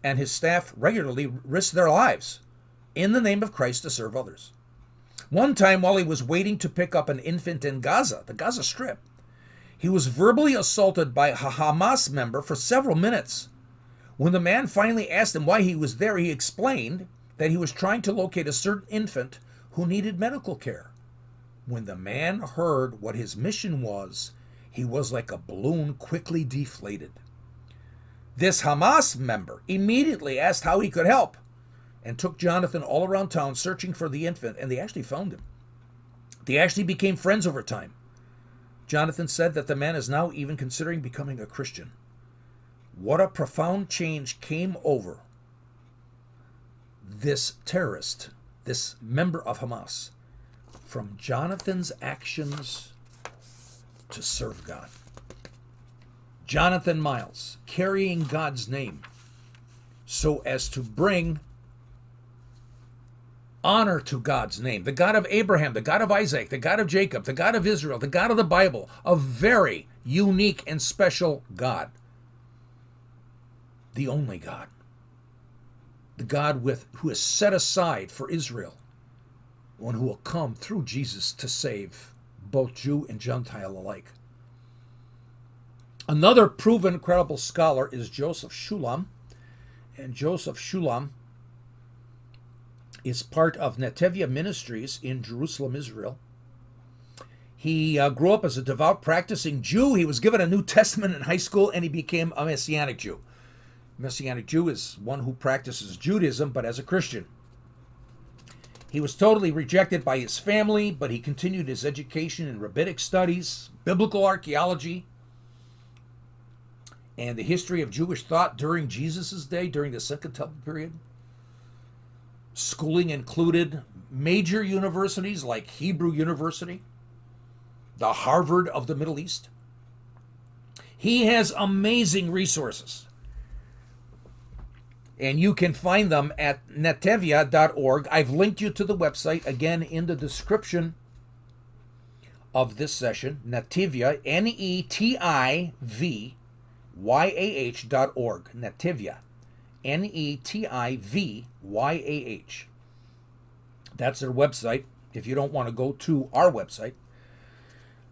and 0.05 0.19
his 0.19 0.31
staff 0.31 0.75
regularly 0.77 1.33
risk 1.47 1.73
their 1.73 1.89
lives 1.89 2.41
in 2.95 3.13
the 3.13 3.23
name 3.23 3.43
of 3.43 3.55
Christ 3.55 3.85
to 3.85 3.91
serve 3.91 4.15
others. 4.15 4.53
One 5.31 5.55
time, 5.55 5.81
while 5.81 5.97
he 5.97 6.05
was 6.05 6.23
waiting 6.23 6.59
to 6.59 6.69
pick 6.69 6.95
up 6.95 7.09
an 7.09 7.21
infant 7.21 7.65
in 7.65 7.81
Gaza, 7.81 8.25
the 8.27 8.35
Gaza 8.35 8.65
Strip, 8.65 8.99
he 9.79 9.89
was 9.89 10.09
verbally 10.09 10.55
assaulted 10.55 11.15
by 11.15 11.29
a 11.29 11.37
Hamas 11.37 12.11
member 12.11 12.43
for 12.43 12.57
several 12.57 12.97
minutes. 12.97 13.49
When 14.17 14.33
the 14.33 14.41
man 14.41 14.67
finally 14.67 15.09
asked 15.09 15.37
him 15.37 15.47
why 15.47 15.63
he 15.63 15.77
was 15.77 15.99
there, 15.99 16.19
he 16.19 16.31
explained 16.31 17.07
that 17.37 17.51
he 17.51 17.57
was 17.57 17.71
trying 17.71 18.03
to 18.03 18.13
locate 18.13 18.49
a 18.49 18.53
certain 18.53 18.89
infant 18.89 19.39
who 19.73 19.87
needed 19.87 20.19
medical 20.19 20.57
care. 20.57 20.91
When 21.67 21.85
the 21.85 21.97
man 21.97 22.41
heard 22.41 23.01
what 23.01 23.15
his 23.15 23.37
mission 23.37 23.81
was, 23.81 24.33
he 24.69 24.85
was 24.85 25.13
like 25.13 25.31
a 25.31 25.39
balloon 25.39 25.95
quickly 25.95 26.43
deflated. 26.43 27.13
This 28.37 28.63
Hamas 28.63 29.17
member 29.17 29.63
immediately 29.69 30.39
asked 30.41 30.65
how 30.65 30.81
he 30.81 30.91
could 30.91 31.07
help 31.07 31.37
and 32.03 32.19
took 32.19 32.39
Jonathan 32.39 32.83
all 32.83 33.07
around 33.07 33.29
town 33.29 33.55
searching 33.55 33.93
for 33.93 34.09
the 34.09 34.27
infant, 34.27 34.57
and 34.59 34.71
they 34.71 34.79
actually 34.79 35.03
found 35.03 35.33
him. 35.33 35.43
They 36.45 36.59
actually 36.59 36.85
became 36.85 37.17
friends 37.17 37.47
over 37.47 37.63
time. 37.63 37.95
Jonathan 38.89 39.29
said 39.29 39.53
that 39.53 39.67
the 39.67 39.77
man 39.77 39.95
is 39.95 40.09
now 40.09 40.33
even 40.33 40.57
considering 40.57 41.01
becoming 41.01 41.39
a 41.39 41.47
Christian. 41.47 41.93
What 42.97 43.21
a 43.21 43.29
profound 43.29 43.91
change 43.91 44.41
came 44.41 44.77
over 44.83 45.19
this 47.07 47.55
terrorist, 47.65 48.31
this 48.65 48.97
member 49.01 49.43
of 49.43 49.61
Hamas, 49.61 50.11
from 50.85 51.17
Jonathan's 51.19 51.93
actions 52.01 52.93
to 54.11 54.23
serve 54.23 54.65
God. 54.65 54.89
Jonathan 56.47 56.99
Miles, 56.99 57.59
carrying 57.67 58.25
God's 58.25 58.69
name 58.69 59.03
so 60.07 60.39
as 60.47 60.67
to 60.71 60.83
bring 60.83 61.41
honor 63.65 64.01
to 64.01 64.21
God's 64.21 64.61
name. 64.61 64.85
The 64.85 64.93
God 64.93 65.17
of 65.17 65.27
Abraham, 65.29 65.73
the 65.73 65.81
God 65.81 66.03
of 66.03 66.13
Isaac, 66.13 66.49
the 66.49 66.59
God 66.59 66.81
of 66.81 66.87
Jacob, 66.87 67.25
the 67.25 67.33
God 67.33 67.55
of 67.55 67.67
Israel, 67.67 67.99
the 67.99 68.07
God 68.07 68.31
of 68.31 68.37
the 68.37 68.45
Bible, 68.45 68.89
a 69.05 69.17
very 69.17 69.89
unique 70.05 70.63
and 70.67 70.81
special 70.81 71.43
God. 71.55 71.91
The 73.95 74.09
only 74.09 74.39
God. 74.39 74.69
The 76.17 76.25
God 76.25 76.63
with 76.63 76.87
who 76.97 77.11
is 77.11 77.21
set 77.21 77.53
aside 77.53 78.11
for 78.11 78.31
Israel, 78.31 78.77
one 79.77 79.95
who 79.95 80.05
will 80.05 80.21
come 80.25 80.55
through 80.55 80.85
Jesus 80.85 81.33
to 81.35 81.49
save 81.49 82.15
both 82.51 82.75
Jew 82.75 83.07
and 83.09 83.21
Gentile 83.21 83.71
alike. 83.71 84.13
Another 86.09 86.49
proven 86.49 86.99
credible 86.99 87.37
scholar 87.37 87.89
is 87.93 88.09
Joseph 88.09 88.53
Shulam, 88.53 89.07
and 89.97 90.15
Joseph 90.15 90.59
Shulam 90.59 91.11
is 93.05 93.23
part 93.23 93.57
of 93.57 93.77
Netivyah 93.77 94.31
Ministries 94.31 94.99
in 95.03 95.23
Jerusalem, 95.23 95.77
Israel. 95.77 96.19
He 97.57 97.99
uh, 97.99 98.11
grew 98.11 98.33
up 98.33 98.45
as 98.45 98.57
a 98.57 98.63
devout 98.63 99.03
practicing 99.03 99.63
Jew. 99.63 99.95
He 99.95 100.05
was 100.05 100.21
given 100.21 100.41
a 100.41 100.47
New 100.47 100.63
Testament 100.63 101.15
in 101.15 101.23
high 101.23 101.39
school 101.39 101.71
and 101.71 101.83
he 101.83 101.89
became 101.89 102.33
a 102.37 102.45
Messianic 102.45 102.99
Jew. 102.99 103.21
Messianic 103.99 104.47
Jew 104.47 104.69
is 104.69 104.97
one 105.03 105.21
who 105.21 105.33
practices 105.33 105.97
Judaism 105.97 106.51
but 106.51 106.65
as 106.65 106.79
a 106.79 106.85
Christian. 106.85 107.27
He 108.91 109.01
was 109.01 109.15
totally 109.15 109.51
rejected 109.51 110.05
by 110.05 110.19
his 110.19 110.39
family, 110.39 110.91
but 110.91 111.11
he 111.11 111.19
continued 111.19 111.69
his 111.69 111.85
education 111.85 112.49
in 112.49 112.61
rabbinic 112.61 113.01
studies, 113.01 113.71
biblical 113.85 114.25
archaeology, 114.25 115.05
and 117.19 117.37
the 117.37 117.43
history 117.43 117.83
of 117.83 117.91
Jewish 117.91 118.23
thought 118.23 118.57
during 118.57 118.89
Jesus' 118.89 119.45
day, 119.45 119.67
during 119.67 119.93
the 119.93 120.01
Second 120.01 120.33
Temple 120.33 120.57
period. 120.65 120.93
Schooling 122.59 123.11
included 123.11 123.83
major 124.11 124.65
universities 124.65 125.45
like 125.45 125.71
Hebrew 125.71 126.11
University, 126.11 126.83
the 127.99 128.13
Harvard 128.13 128.69
of 128.71 128.89
the 128.89 128.97
Middle 128.97 129.21
East. 129.21 129.49
He 130.97 131.27
has 131.27 131.53
amazing 131.57 132.33
resources. 132.33 133.07
And 135.21 135.39
you 135.39 135.55
can 135.55 135.73
find 135.73 136.11
them 136.11 136.33
at 136.37 136.69
netivyah.org. 136.69 138.09
I've 138.11 138.31
linked 138.31 138.61
you 138.61 138.71
to 138.71 138.85
the 138.85 138.97
website 138.97 139.47
again 139.47 139.85
in 139.85 140.07
the 140.07 140.17
description 140.17 140.97
of 142.53 142.77
this 142.77 142.93
session. 142.93 143.41
Netivyah, 143.49 144.19
N 144.25 144.49
E 144.49 144.83
T 144.83 145.17
I 145.21 145.75
V 145.81 146.35
Y 146.97 147.25
A 147.27 147.39
H 147.39 147.89
dot 147.89 148.11
org. 148.17 148.51
Netivyah, 148.53 149.19
N 149.85 150.05
E 150.05 150.37
T 150.37 150.67
I 150.67 150.97
V 150.97 151.47
Y 151.63 151.93
A 151.93 151.97
H. 151.97 152.69
That's 153.97 154.21
their 154.21 154.33
website 154.33 154.85
if 155.13 155.27
you 155.27 155.35
don't 155.35 155.53
want 155.53 155.69
to 155.69 155.73
go 155.73 155.93
to 155.93 156.29
our 156.33 156.51
website. 156.51 156.93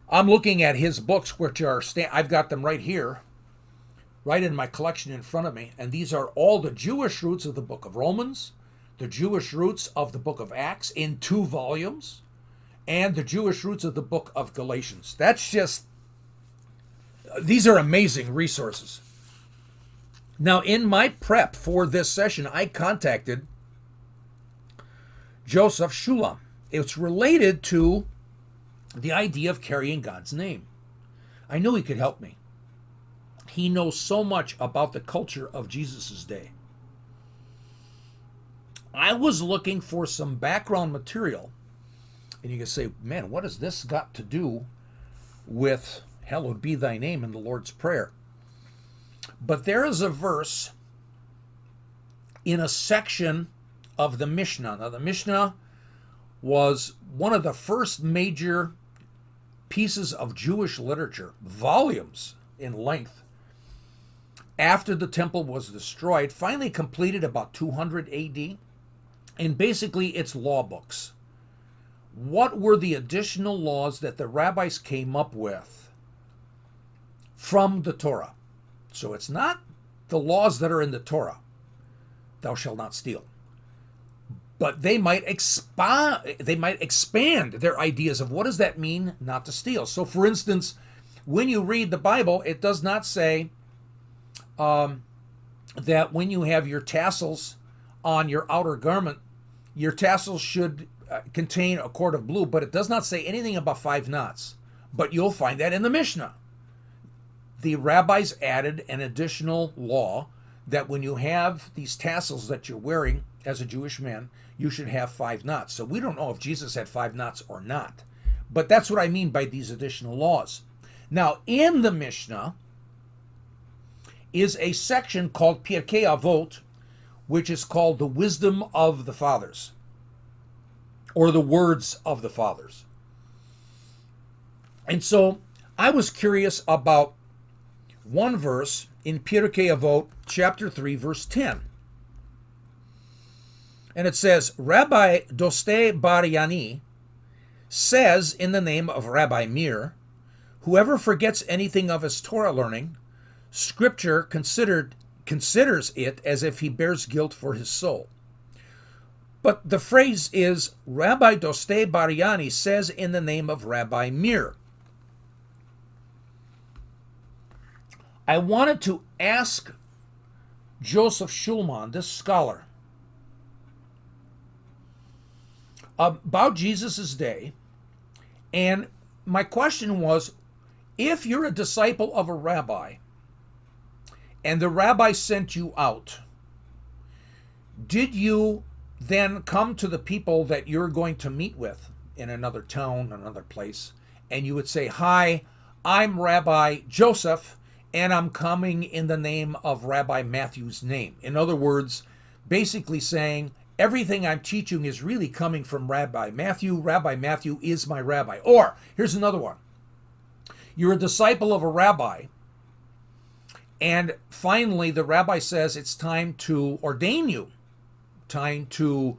I'm 0.09 0.29
looking 0.29 0.63
at 0.63 0.77
his 0.77 1.01
books, 1.01 1.39
which 1.39 1.61
are, 1.63 1.83
sta- 1.83 2.09
I've 2.13 2.29
got 2.29 2.49
them 2.49 2.65
right 2.65 2.81
here, 2.81 3.21
right 4.25 4.43
in 4.43 4.55
my 4.55 4.67
collection 4.67 5.13
in 5.13 5.23
front 5.23 5.47
of 5.47 5.55
me. 5.55 5.73
And 5.79 5.91
these 5.91 6.13
are 6.13 6.29
all 6.35 6.61
the 6.61 6.71
Jewish 6.71 7.23
roots 7.23 7.45
of 7.45 7.55
the 7.55 7.63
book 7.63 7.85
of 7.85 7.97
Romans, 7.97 8.53
the 8.99 9.09
Jewish 9.09 9.53
roots 9.53 9.89
of 9.97 10.13
the 10.13 10.19
book 10.19 10.41
of 10.41 10.53
Acts 10.53 10.91
in 10.91 11.19
two 11.19 11.45
volumes, 11.45 12.23
and 12.87 13.15
the 13.15 13.25
Jewish 13.25 13.65
roots 13.65 13.85
of 13.85 13.95
the 13.95 14.03
book 14.03 14.31
of 14.37 14.55
Galatians. 14.55 15.17
That's 15.19 15.51
just, 15.51 15.85
these 17.41 17.67
are 17.67 17.79
amazing 17.79 18.33
resources. 18.33 19.01
Now, 20.39 20.61
in 20.61 20.85
my 20.85 21.09
prep 21.09 21.57
for 21.57 21.87
this 21.87 22.11
session, 22.11 22.47
I 22.47 22.67
contacted 22.67 23.47
Joseph 25.47 25.93
Shulam. 25.93 26.39
It's 26.71 26.99
related 26.99 27.63
to 27.65 28.07
the 28.95 29.13
idea 29.13 29.51
of 29.51 29.61
carrying 29.61 30.01
God's 30.01 30.33
name. 30.33 30.67
I 31.49 31.59
knew 31.59 31.75
he 31.75 31.83
could 31.83 31.97
help 31.97 32.21
me. 32.21 32.37
He 33.51 33.69
knows 33.69 33.99
so 33.99 34.23
much 34.23 34.57
about 34.61 34.93
the 34.93 35.01
culture 35.01 35.49
of 35.55 35.69
Jesus' 35.69 36.25
day. 36.25 36.51
I 38.93 39.13
was 39.13 39.43
looking 39.43 39.81
for 39.81 40.05
some 40.07 40.37
background 40.37 40.93
material, 40.93 41.51
and 42.43 42.51
you 42.51 42.59
can 42.59 42.67
say, 42.67 42.91
man, 43.03 43.31
what 43.31 43.45
has 43.45 43.59
this 43.59 43.85
got 43.85 44.13
to 44.15 44.23
do 44.23 44.67
with 45.47 46.03
hallowed 46.25 46.61
be 46.61 46.75
thy 46.75 46.99
name 46.99 47.23
in 47.23 47.33
the 47.33 47.39
Lord's 47.39 47.71
Prayer? 47.71 48.11
But 49.41 49.65
there 49.65 49.85
is 49.85 50.01
a 50.01 50.09
verse 50.09 50.73
in 52.45 52.61
a 52.61 52.69
section 52.69 53.49
of 53.99 54.19
the 54.19 54.27
Mishnah. 54.27 54.79
Now, 54.79 54.89
the 54.89 55.01
Mishnah 55.01 55.55
was 56.43 56.95
one 57.17 57.33
of 57.33 57.43
the 57.43 57.53
first 57.53 58.03
major 58.03 58.73
pieces 59.69 60.13
of 60.13 60.35
Jewish 60.35 60.79
literature, 60.79 61.33
volumes 61.43 62.35
in 62.59 62.73
length, 62.73 63.23
after 64.59 64.95
the 64.95 65.07
temple 65.07 65.45
was 65.45 65.69
destroyed, 65.69 66.33
finally 66.33 66.71
completed 66.71 67.23
about 67.25 67.53
200 67.53 68.09
AD. 68.13 68.57
And 69.39 69.59
basically, 69.59 70.17
it's 70.17 70.35
law 70.35 70.63
books. 70.63 71.13
What 72.15 72.59
were 72.59 72.77
the 72.77 72.95
additional 72.95 73.59
laws 73.59 74.01
that 74.01 74.17
the 74.17 74.27
rabbis 74.27 74.79
came 74.79 75.15
up 75.15 75.35
with 75.35 75.91
from 77.35 77.83
the 77.83 77.93
Torah? 77.93 78.33
So 78.97 79.13
it's 79.13 79.29
not 79.29 79.61
the 80.09 80.19
laws 80.19 80.59
that 80.61 80.73
are 80.73 80.81
in 80.81 80.91
the 80.91 80.99
Torah. 80.99 81.39
Thou 82.41 82.55
shalt 82.55 82.79
not 82.79 82.95
steal. 82.95 83.25
But 84.59 84.81
they 84.81 84.97
might 84.97 85.23
expand 85.27 86.37
they 86.39 86.57
might 86.57 86.81
expand 86.81 87.55
their 87.55 87.79
ideas 87.79 88.23
of 88.23 88.31
what 88.31 88.45
does 88.45 88.57
that 88.57 88.79
mean 88.79 89.15
not 89.21 89.45
to 89.45 89.53
steal. 89.53 89.85
So 89.85 90.05
for 90.07 90.27
instance 90.27 90.77
when 91.27 91.49
you 91.49 91.61
read 91.61 91.91
the 91.91 91.99
bible 91.99 92.43
it 92.47 92.61
does 92.61 92.83
not 92.83 93.05
say 93.05 93.51
um, 94.59 95.03
that 95.75 96.13
when 96.13 96.31
you 96.31 96.43
have 96.43 96.67
your 96.67 96.81
tassels 96.81 97.57
on 98.03 98.29
your 98.29 98.47
outer 98.49 98.77
garment 98.77 99.19
your 99.75 99.93
tassels 99.93 100.41
should 100.41 100.89
uh, 101.11 101.21
contain 101.35 101.79
a 101.79 101.89
cord 101.89 102.15
of 102.15 102.27
blue 102.27 102.47
but 102.47 102.63
it 102.63 102.73
does 102.73 102.89
not 102.89 103.05
say 103.05 103.25
anything 103.25 103.57
about 103.57 103.79
five 103.79 104.09
knots. 104.09 104.55
But 104.95 105.13
you'll 105.13 105.33
find 105.33 105.61
that 105.61 105.75
in 105.75 105.83
the 105.83 105.91
mishnah 105.91 106.35
the 107.61 107.77
rabbis 107.77 108.37
added 108.43 108.85
an 108.89 109.01
additional 109.01 109.73
law 109.77 110.29
that 110.67 110.89
when 110.89 111.03
you 111.03 111.17
have 111.17 111.71
these 111.75 111.97
tassels 111.97 112.49
that 112.49 112.69
you're 112.69 112.79
wearing 112.79 113.25
as 113.45 113.61
a 113.61 113.67
Jewish 113.67 114.01
man, 114.01 114.31
you 114.59 114.71
should 114.71 114.89
have 114.89 115.11
five 115.11 115.45
knots. 115.45 115.75
So 115.75 115.85
we 115.85 116.01
don't 116.01 116.17
know 116.17 116.31
if 116.31 116.39
Jesus 116.39 116.75
had 116.75 116.89
five 116.89 117.15
knots 117.15 117.43
or 117.49 117.61
not. 117.61 118.03
But 118.51 118.69
that's 118.69 118.91
what 118.91 119.01
I 119.01 119.09
mean 119.09 119.31
by 119.31 119.45
these 119.45 119.71
additional 119.71 120.17
laws. 120.17 120.63
Now, 121.11 121.39
in 121.47 121.83
the 121.83 121.93
Mishnah 121.93 122.55
is 124.33 124.57
a 124.61 124.73
section 124.73 125.29
called 125.31 125.65
Pirkei 125.65 126.03
Avot, 126.03 126.61
which 127.27 127.51
is 127.51 127.65
called 127.65 127.99
the 127.99 128.07
wisdom 128.07 128.65
of 128.75 129.05
the 129.05 129.13
fathers, 129.13 129.73
or 131.15 131.31
the 131.31 131.41
words 131.41 131.99
of 132.05 132.23
the 132.23 132.31
fathers. 132.31 132.85
And 134.87 135.03
so 135.03 135.39
I 135.79 135.91
was 135.91 136.11
curious 136.11 136.63
about 136.69 137.15
one 138.11 138.37
verse 138.37 138.89
in 139.05 139.21
Pirkei 139.21 139.75
Avot, 139.75 140.09
chapter 140.27 140.71
3, 140.71 140.97
verse 140.97 141.27
10 141.27 141.61
and 143.97 144.07
it 144.07 144.15
says 144.15 144.53
Rabbi 144.59 145.21
Dostai 145.33 145.99
Bar 145.99 146.23
Yannai 146.23 146.81
says 147.71 148.35
in 148.35 148.53
the 148.53 148.61
name 148.61 148.91
of 148.91 149.07
Rabbi 149.07 149.47
Meir, 149.47 149.95
whoever 150.61 150.99
forgets 150.99 151.43
anything 151.49 151.91
of 151.91 152.03
his 152.03 152.21
Torah 152.21 152.53
learning, 152.53 152.99
Scripture 153.51 154.23
considered 154.23 154.95
considers 155.25 155.93
it 155.97 156.21
as 156.25 156.45
if 156.45 156.61
he 156.61 156.69
bears 156.69 157.07
guilt 157.07 157.35
for 157.35 157.55
his 157.55 157.69
soul. 157.69 158.09
But 159.43 159.69
the 159.69 159.81
phrase 159.81 160.31
is 160.33 160.75
Rabbi 160.87 161.37
Dostai 161.37 161.91
Bar 161.91 162.09
Yannai 162.09 162.53
says 162.53 162.91
in 162.91 163.13
the 163.13 163.21
name 163.21 163.49
of 163.49 163.65
Rabbi 163.65 164.11
Meir. 164.11 164.55
I 168.29 168.39
wanted 168.39 168.81
to 168.83 169.03
ask 169.21 169.73
Joseph 170.83 171.31
Shulam, 171.31 171.93
this 171.93 172.09
scholar, 172.09 172.65
about 175.99 176.55
Jesus' 176.55 177.15
day. 177.15 177.53
And 178.53 178.89
my 179.25 179.43
question 179.43 180.01
was 180.01 180.33
if 180.99 181.27
you're 181.27 181.45
a 181.45 181.51
disciple 181.51 182.15
of 182.15 182.29
a 182.29 182.35
rabbi 182.35 182.97
and 184.45 184.61
the 184.61 184.69
rabbi 184.69 185.13
sent 185.13 185.57
you 185.57 185.73
out, 185.77 186.21
did 187.87 188.15
you 188.15 188.63
then 189.01 189.43
come 189.43 189.75
to 189.77 189.89
the 189.89 189.99
people 189.99 190.45
that 190.45 190.69
you're 190.69 190.89
going 190.89 191.17
to 191.17 191.31
meet 191.31 191.57
with 191.57 191.91
in 192.17 192.31
another 192.31 192.63
town, 192.63 193.13
another 193.13 193.43
place, 193.43 193.93
and 194.31 194.47
you 194.47 194.55
would 194.55 194.69
say, 194.69 194.87
Hi, 194.87 195.43
I'm 195.85 196.19
Rabbi 196.19 196.81
Joseph, 196.89 197.57
and 197.93 198.13
I'm 198.13 198.31
coming 198.31 198.83
in 198.83 199.07
the 199.07 199.17
name 199.17 199.57
of 199.65 199.85
Rabbi 199.85 200.23
Matthew's 200.23 200.83
name. 200.83 201.17
In 201.23 201.37
other 201.37 201.57
words, 201.57 202.03
basically 202.49 203.01
saying, 203.01 203.53
everything 203.79 204.27
I'm 204.27 204.41
teaching 204.41 204.85
is 204.85 205.03
really 205.03 205.29
coming 205.29 205.65
from 205.65 205.91
Rabbi 205.91 206.31
Matthew. 206.31 206.77
Rabbi 206.77 207.17
Matthew 207.17 207.59
is 207.63 207.87
my 207.87 208.01
rabbi. 208.01 208.39
Or 208.45 208.77
here's 208.97 209.15
another 209.15 209.39
one 209.39 209.57
you're 210.77 210.93
a 210.93 210.99
disciple 210.99 211.55
of 211.55 211.63
a 211.63 211.69
rabbi, 211.69 212.27
and 213.81 214.15
finally 214.29 214.91
the 214.91 215.05
rabbi 215.05 215.39
says 215.39 215.77
it's 215.77 215.95
time 215.95 216.35
to 216.35 216.79
ordain 216.83 217.29
you, 217.29 217.51
time 218.29 218.67
to 218.67 219.17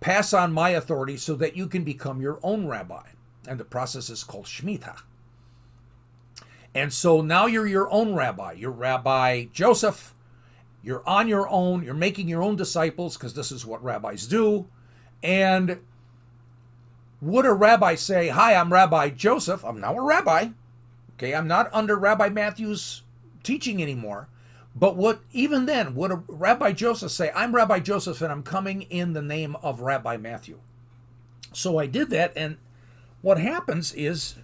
pass 0.00 0.34
on 0.34 0.52
my 0.52 0.70
authority 0.70 1.16
so 1.16 1.34
that 1.36 1.56
you 1.56 1.66
can 1.66 1.84
become 1.84 2.20
your 2.20 2.38
own 2.42 2.66
rabbi. 2.66 3.06
And 3.48 3.58
the 3.58 3.64
process 3.64 4.10
is 4.10 4.24
called 4.24 4.44
Shemitah. 4.44 5.00
And 6.74 6.92
so 6.92 7.20
now 7.20 7.46
you're 7.46 7.66
your 7.66 7.90
own 7.92 8.14
rabbi. 8.14 8.52
You're 8.52 8.70
Rabbi 8.70 9.46
Joseph. 9.52 10.14
You're 10.82 11.06
on 11.06 11.28
your 11.28 11.48
own. 11.48 11.82
You're 11.82 11.94
making 11.94 12.28
your 12.28 12.42
own 12.42 12.56
disciples 12.56 13.16
because 13.16 13.34
this 13.34 13.52
is 13.52 13.66
what 13.66 13.82
rabbis 13.82 14.26
do. 14.26 14.66
And 15.22 15.80
would 17.20 17.44
a 17.44 17.52
rabbi 17.52 17.96
say, 17.96 18.28
Hi, 18.28 18.54
I'm 18.54 18.72
Rabbi 18.72 19.10
Joseph. 19.10 19.64
I'm 19.64 19.80
now 19.80 19.96
a 19.96 20.02
rabbi. 20.02 20.48
Okay, 21.16 21.34
I'm 21.34 21.48
not 21.48 21.68
under 21.72 21.96
Rabbi 21.96 22.30
Matthew's 22.30 23.02
teaching 23.42 23.82
anymore. 23.82 24.28
But 24.74 24.96
what 24.96 25.20
even 25.32 25.66
then 25.66 25.94
would 25.96 26.12
a 26.12 26.22
Rabbi 26.28 26.72
Joseph 26.72 27.10
say, 27.10 27.30
I'm 27.34 27.54
Rabbi 27.54 27.80
Joseph 27.80 28.22
and 28.22 28.30
I'm 28.30 28.42
coming 28.42 28.82
in 28.82 29.12
the 29.12 29.22
name 29.22 29.56
of 29.56 29.80
Rabbi 29.80 30.16
Matthew? 30.16 30.60
So 31.52 31.78
I 31.78 31.86
did 31.86 32.10
that, 32.10 32.32
and 32.36 32.56
what 33.22 33.38
happens 33.38 33.92
is 33.92 34.36